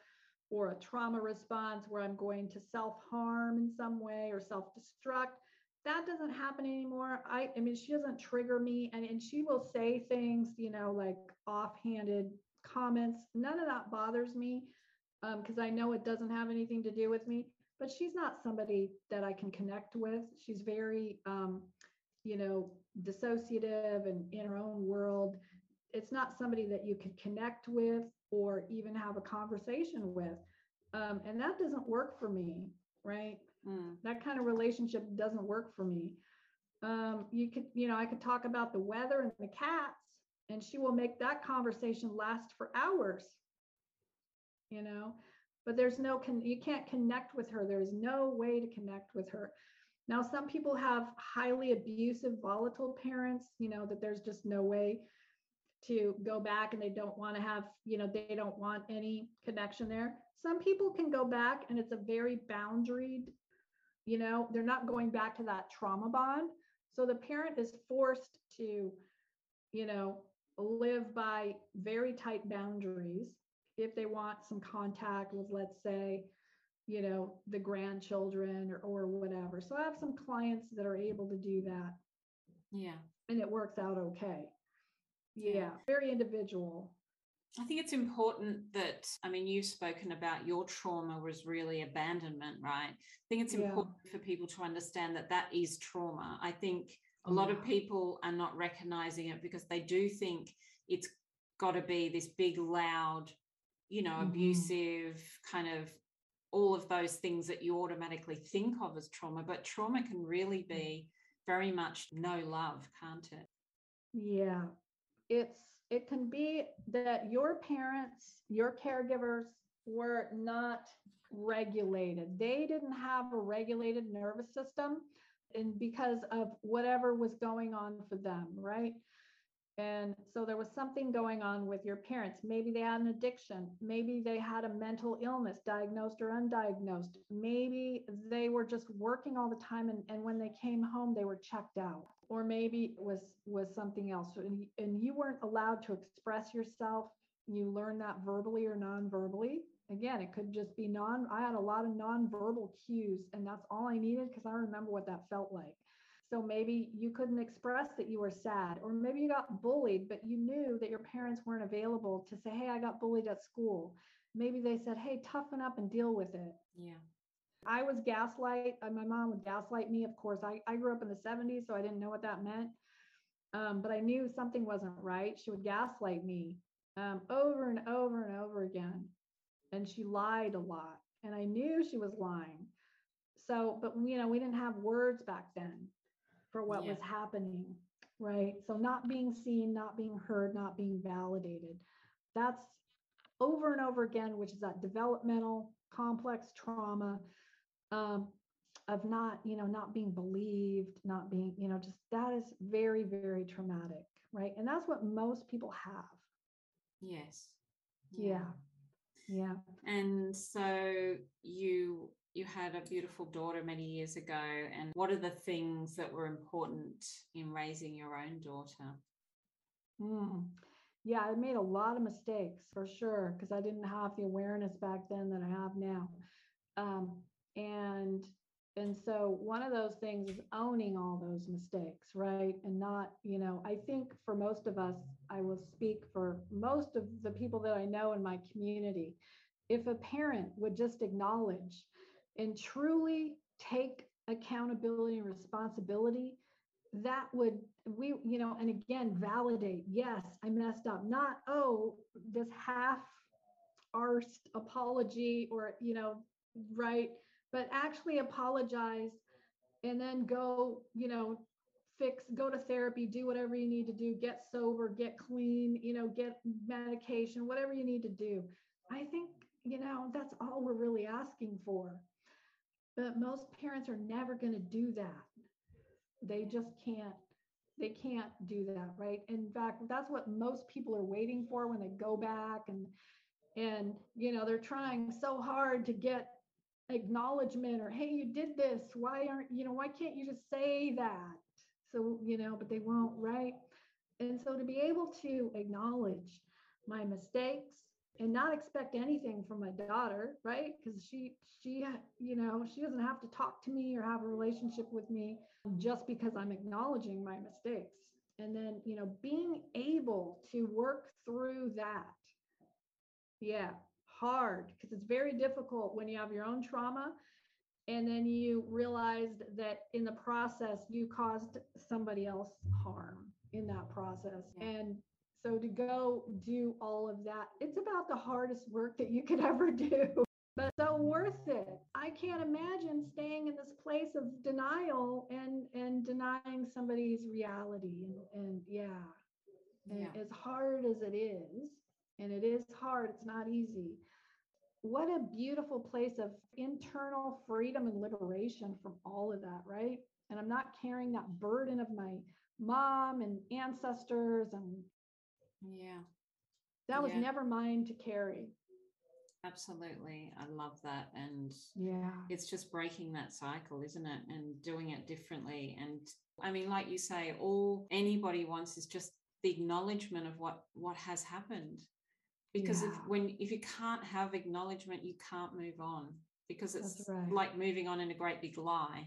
[0.50, 5.42] or a trauma response where i'm going to self-harm in some way or self-destruct
[5.86, 9.60] that doesn't happen anymore i i mean she doesn't trigger me and, and she will
[9.74, 11.18] say things you know like
[11.48, 12.32] offhanded
[12.66, 13.20] comments.
[13.34, 14.64] None of that bothers me
[15.22, 17.48] because um, I know it doesn't have anything to do with me.
[17.80, 20.22] But she's not somebody that I can connect with.
[20.46, 21.62] She's very, um,
[22.24, 22.72] you know,
[23.02, 25.38] dissociative and in her own world.
[25.94, 30.38] It's not somebody that you could connect with or even have a conversation with.
[30.94, 32.70] Um, and that doesn't work for me,
[33.04, 33.38] right?
[33.68, 33.96] Mm.
[34.04, 36.12] That kind of relationship doesn't work for me.
[36.84, 40.02] Um, you could, you know, I could talk about the weather and the cats,
[40.50, 43.24] and she will make that conversation last for hours
[44.70, 45.14] you know
[45.66, 49.30] but there's no con- you can't connect with her there's no way to connect with
[49.32, 49.52] her
[50.08, 55.00] now some people have highly abusive volatile parents you know that there's just no way
[55.86, 59.30] to go back and they don't want to have you know they don't want any
[59.44, 63.26] connection there some people can go back and it's a very boundaried
[64.06, 66.50] you know they're not going back to that trauma bond.
[66.92, 68.92] So the parent is forced to
[69.72, 70.18] you know
[70.58, 73.28] live by very tight boundaries.
[73.78, 76.24] If they want some contact with let's say
[76.88, 79.60] you know the grandchildren or, or whatever.
[79.60, 81.94] So i have some clients that are able to do that.
[82.72, 82.98] Yeah.
[83.28, 84.44] And it works out okay.
[85.36, 85.70] Yeah, yeah.
[85.88, 86.92] very individual
[87.60, 92.58] I think it's important that, I mean, you've spoken about your trauma was really abandonment,
[92.62, 92.90] right?
[92.90, 94.12] I think it's important yeah.
[94.12, 96.38] for people to understand that that is trauma.
[96.42, 100.54] I think a lot of people are not recognizing it because they do think
[100.88, 101.08] it's
[101.60, 103.32] got to be this big loud
[103.90, 104.30] you know mm-hmm.
[104.30, 105.92] abusive kind of
[106.52, 110.66] all of those things that you automatically think of as trauma but trauma can really
[110.68, 111.08] be
[111.46, 113.48] very much no love can't it
[114.14, 114.62] yeah
[115.30, 115.52] it's
[115.90, 119.46] it can be that your parents your caregivers
[119.86, 120.82] were not
[121.32, 124.98] regulated they didn't have a regulated nervous system
[125.56, 128.94] and because of whatever was going on for them, right?
[129.78, 132.40] And so there was something going on with your parents.
[132.44, 133.70] Maybe they had an addiction.
[133.82, 137.18] Maybe they had a mental illness, diagnosed or undiagnosed.
[137.30, 141.26] Maybe they were just working all the time and, and when they came home, they
[141.26, 142.06] were checked out.
[142.30, 144.30] Or maybe it was, was something else.
[144.38, 147.08] And, and you weren't allowed to express yourself.
[147.48, 151.60] You learned that verbally or non-verbally again, it could just be non, I had a
[151.60, 155.52] lot of non-verbal cues and that's all I needed because I remember what that felt
[155.52, 155.76] like.
[156.30, 160.22] So maybe you couldn't express that you were sad, or maybe you got bullied, but
[160.26, 163.96] you knew that your parents weren't available to say, Hey, I got bullied at school.
[164.34, 166.54] Maybe they said, Hey, toughen up and deal with it.
[166.78, 166.94] Yeah.
[167.68, 168.76] I was gaslight.
[168.82, 170.04] Uh, my mom would gaslight me.
[170.04, 172.44] Of course, I, I grew up in the 70s, so I didn't know what that
[172.44, 172.70] meant.
[173.54, 175.40] Um, but I knew something wasn't right.
[175.40, 176.58] She would gaslight me
[176.98, 179.06] um, over and over and over again
[179.72, 182.66] and she lied a lot and i knew she was lying
[183.48, 185.88] so but you know we didn't have words back then
[186.56, 186.92] for what yeah.
[186.92, 187.66] was happening
[188.20, 191.76] right so not being seen not being heard not being validated
[192.34, 192.62] that's
[193.42, 197.20] over and over again which is that developmental complex trauma
[197.92, 198.30] um,
[198.88, 203.04] of not you know not being believed not being you know just that is very
[203.04, 206.06] very traumatic right and that's what most people have
[207.02, 207.50] Yes.
[208.12, 208.40] Yeah.
[209.28, 209.54] Yeah.
[209.86, 215.30] And so you you had a beautiful daughter many years ago and what are the
[215.30, 218.94] things that were important in raising your own daughter?
[220.02, 220.44] Mm.
[221.06, 224.76] Yeah, I made a lot of mistakes for sure because I didn't have the awareness
[224.76, 226.10] back then that I have now.
[226.78, 227.12] Um,
[227.56, 228.28] and
[228.78, 233.40] and so one of those things is owning all those mistakes right and not you
[233.40, 234.96] know i think for most of us
[235.30, 239.14] i will speak for most of the people that i know in my community
[239.70, 241.86] if a parent would just acknowledge
[242.38, 246.34] and truly take accountability and responsibility
[246.94, 251.96] that would we you know and again validate yes i messed up not oh
[252.34, 253.00] this half
[253.96, 256.16] arsed apology or you know
[256.76, 257.12] right
[257.52, 259.12] but actually apologize
[259.84, 261.38] and then go, you know,
[261.98, 265.94] fix, go to therapy, do whatever you need to do, get sober, get clean, you
[265.94, 268.44] know, get medication, whatever you need to do.
[268.92, 269.30] I think,
[269.64, 271.96] you know, that's all we're really asking for.
[272.96, 275.26] But most parents are never going to do that.
[276.22, 277.16] They just can't
[277.78, 279.20] they can't do that right?
[279.28, 282.88] In fact that's what most people are waiting for when they go back and
[283.58, 286.30] and you know they're trying so hard to get
[286.90, 288.92] acknowledgement or hey you did this.
[288.94, 291.36] Why aren't you know why can't you just say that?
[291.92, 293.54] So you know but they won't right?
[294.20, 296.42] And so to be able to acknowledge
[296.88, 297.74] my mistakes
[298.20, 300.74] and not expect anything from my daughter right?
[300.84, 301.86] Because she she
[302.20, 305.40] you know she doesn't have to talk to me or have a relationship with me
[305.78, 307.96] just because i'm acknowledging my mistakes.
[308.40, 312.06] And then you know being able to work through that
[313.42, 313.70] yeah
[314.06, 317.12] hard because it's very difficult when you have your own trauma
[317.88, 322.50] and then you realized that in the process you caused somebody else
[322.84, 324.44] harm in that process.
[324.60, 324.96] And
[325.46, 329.40] so to go do all of that it's about the hardest work that you could
[329.52, 330.26] ever do
[330.56, 336.06] but so worth it i can't imagine staying in this place of denial and and
[336.06, 338.86] denying somebody's reality and, and yeah,
[339.92, 340.08] yeah.
[340.14, 341.70] And as hard as it is
[342.20, 343.98] and it is hard, it's not easy.
[344.82, 350.00] What a beautiful place of internal freedom and liberation from all of that, right?
[350.30, 352.18] And I'm not carrying that burden of my
[352.60, 354.78] mom and ancestors and
[355.74, 356.00] yeah.
[356.88, 357.20] That was yeah.
[357.20, 358.50] never mine to carry.
[359.44, 360.32] Absolutely.
[360.40, 361.10] I love that.
[361.16, 364.22] And yeah, it's just breaking that cycle, isn't it?
[364.30, 365.78] And doing it differently.
[365.80, 366.00] And
[366.42, 369.12] I mean, like you say, all anybody wants is just
[369.44, 371.80] the acknowledgement of what what has happened
[372.52, 372.90] because yeah.
[372.90, 376.08] if when if you can't have acknowledgement you can't move on
[376.48, 377.32] because it's right.
[377.32, 379.06] like moving on in a great big lie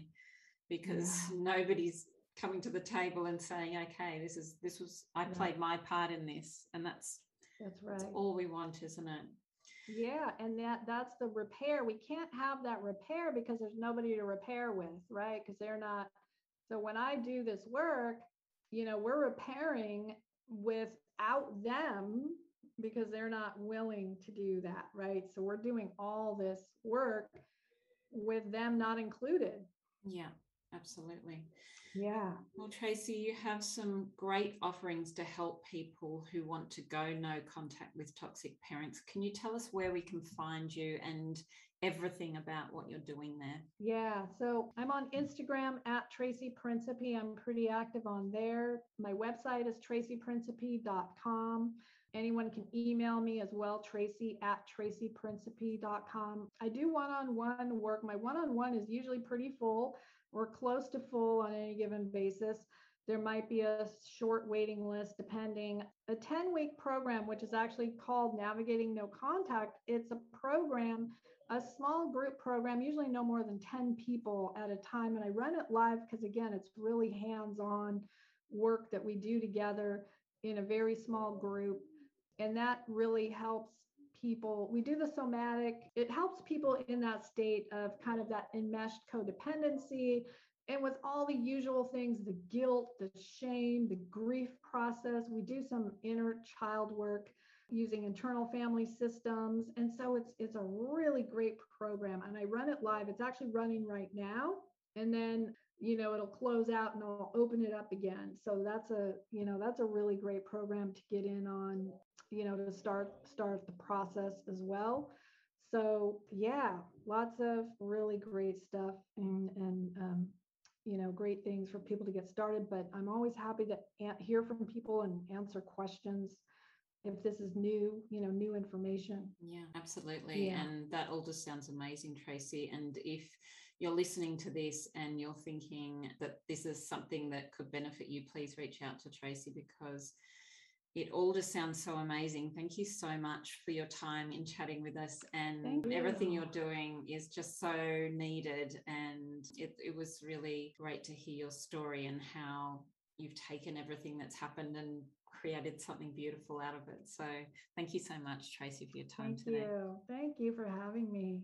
[0.69, 1.55] because yeah.
[1.55, 2.05] nobody's
[2.39, 6.11] coming to the table and saying okay this is this was i played my part
[6.11, 7.19] in this and that's
[7.59, 9.25] that's right that's all we want isn't it
[9.87, 14.23] yeah and that that's the repair we can't have that repair because there's nobody to
[14.23, 16.07] repair with right because they're not
[16.69, 18.17] so when i do this work
[18.71, 20.15] you know we're repairing
[20.49, 22.29] without them
[22.81, 25.23] because they're not willing to do that, right?
[25.33, 27.29] So we're doing all this work
[28.11, 29.61] with them not included.
[30.03, 30.29] Yeah,
[30.73, 31.43] absolutely.
[31.95, 32.31] Yeah.
[32.55, 37.37] Well, Tracy, you have some great offerings to help people who want to go no
[37.51, 39.01] contact with toxic parents.
[39.11, 41.41] Can you tell us where we can find you and
[41.81, 43.61] everything about what you're doing there?
[43.79, 44.25] Yeah.
[44.37, 47.17] So I'm on Instagram at Tracy Principi.
[47.17, 48.81] I'm pretty active on there.
[48.99, 51.73] My website is tracyprincipi.com.
[52.15, 56.47] Anyone can email me as well, tracy at tracyprincipi.com.
[56.59, 58.03] I do one on one work.
[58.03, 59.95] My one on one is usually pretty full
[60.31, 62.57] or close to full on any given basis.
[63.07, 65.83] There might be a short waiting list depending.
[66.09, 71.09] A 10 week program, which is actually called Navigating No Contact, it's a program,
[71.49, 75.15] a small group program, usually no more than 10 people at a time.
[75.15, 78.01] And I run it live because, again, it's really hands on
[78.51, 80.05] work that we do together
[80.43, 81.79] in a very small group
[82.39, 83.73] and that really helps
[84.21, 84.69] people.
[84.71, 89.01] We do the somatic, it helps people in that state of kind of that enmeshed
[89.13, 90.23] codependency.
[90.67, 93.09] And with all the usual things, the guilt, the
[93.39, 97.27] shame, the grief process, we do some inner child work
[97.69, 99.67] using internal family systems.
[99.77, 102.21] And so it's it's a really great program.
[102.27, 103.09] And I run it live.
[103.09, 104.53] It's actually running right now.
[104.95, 108.91] And then you know it'll close out and i'll open it up again so that's
[108.91, 111.89] a you know that's a really great program to get in on
[112.31, 115.09] you know to start start the process as well
[115.71, 116.73] so yeah
[117.05, 120.27] lots of really great stuff and and um,
[120.85, 123.77] you know great things for people to get started but i'm always happy to
[124.19, 126.35] hear from people and answer questions
[127.05, 129.29] if this is new, you know, new information.
[129.41, 130.49] Yeah, absolutely.
[130.49, 130.61] Yeah.
[130.61, 132.69] And that all just sounds amazing, Tracy.
[132.73, 133.23] And if
[133.79, 138.23] you're listening to this and you're thinking that this is something that could benefit you,
[138.31, 140.13] please reach out to Tracy because
[140.95, 142.51] it all just sounds so amazing.
[142.55, 145.23] Thank you so much for your time in chatting with us.
[145.33, 145.91] And you.
[145.91, 147.73] everything you're doing is just so
[148.11, 148.81] needed.
[148.87, 152.79] And it, it was really great to hear your story and how
[153.17, 155.01] you've taken everything that's happened and
[155.41, 157.01] created something beautiful out of it.
[157.05, 157.23] So
[157.75, 159.67] thank you so much, Tracy, for your time thank today.
[159.67, 159.99] Thank you.
[160.07, 161.43] Thank you for having me.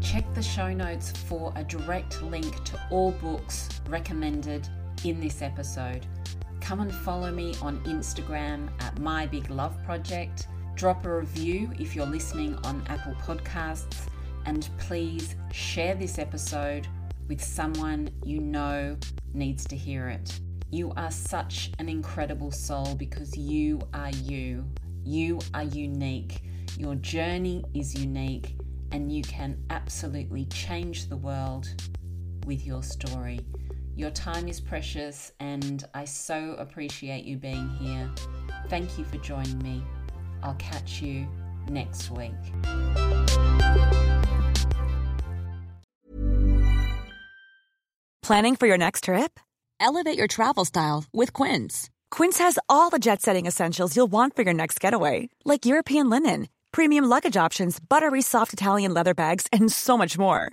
[0.00, 4.68] Check the show notes for a direct link to all books recommended
[5.04, 6.06] in this episode.
[6.60, 10.46] Come and follow me on Instagram at My Big Love Project.
[10.74, 14.06] Drop a review if you're listening on Apple Podcasts.
[14.46, 16.86] And please share this episode
[17.28, 18.96] with someone you know
[19.34, 20.40] needs to hear it.
[20.70, 24.64] You are such an incredible soul because you are you.
[25.04, 26.42] You are unique.
[26.78, 28.56] Your journey is unique,
[28.92, 31.68] and you can absolutely change the world
[32.46, 33.40] with your story.
[33.94, 38.10] Your time is precious, and I so appreciate you being here.
[38.68, 39.82] Thank you for joining me.
[40.42, 41.28] I'll catch you
[41.68, 42.32] next week.
[48.22, 49.38] Planning for your next trip?
[49.78, 51.90] Elevate your travel style with Quince.
[52.10, 56.08] Quince has all the jet setting essentials you'll want for your next getaway, like European
[56.08, 60.52] linen, premium luggage options, buttery soft Italian leather bags, and so much more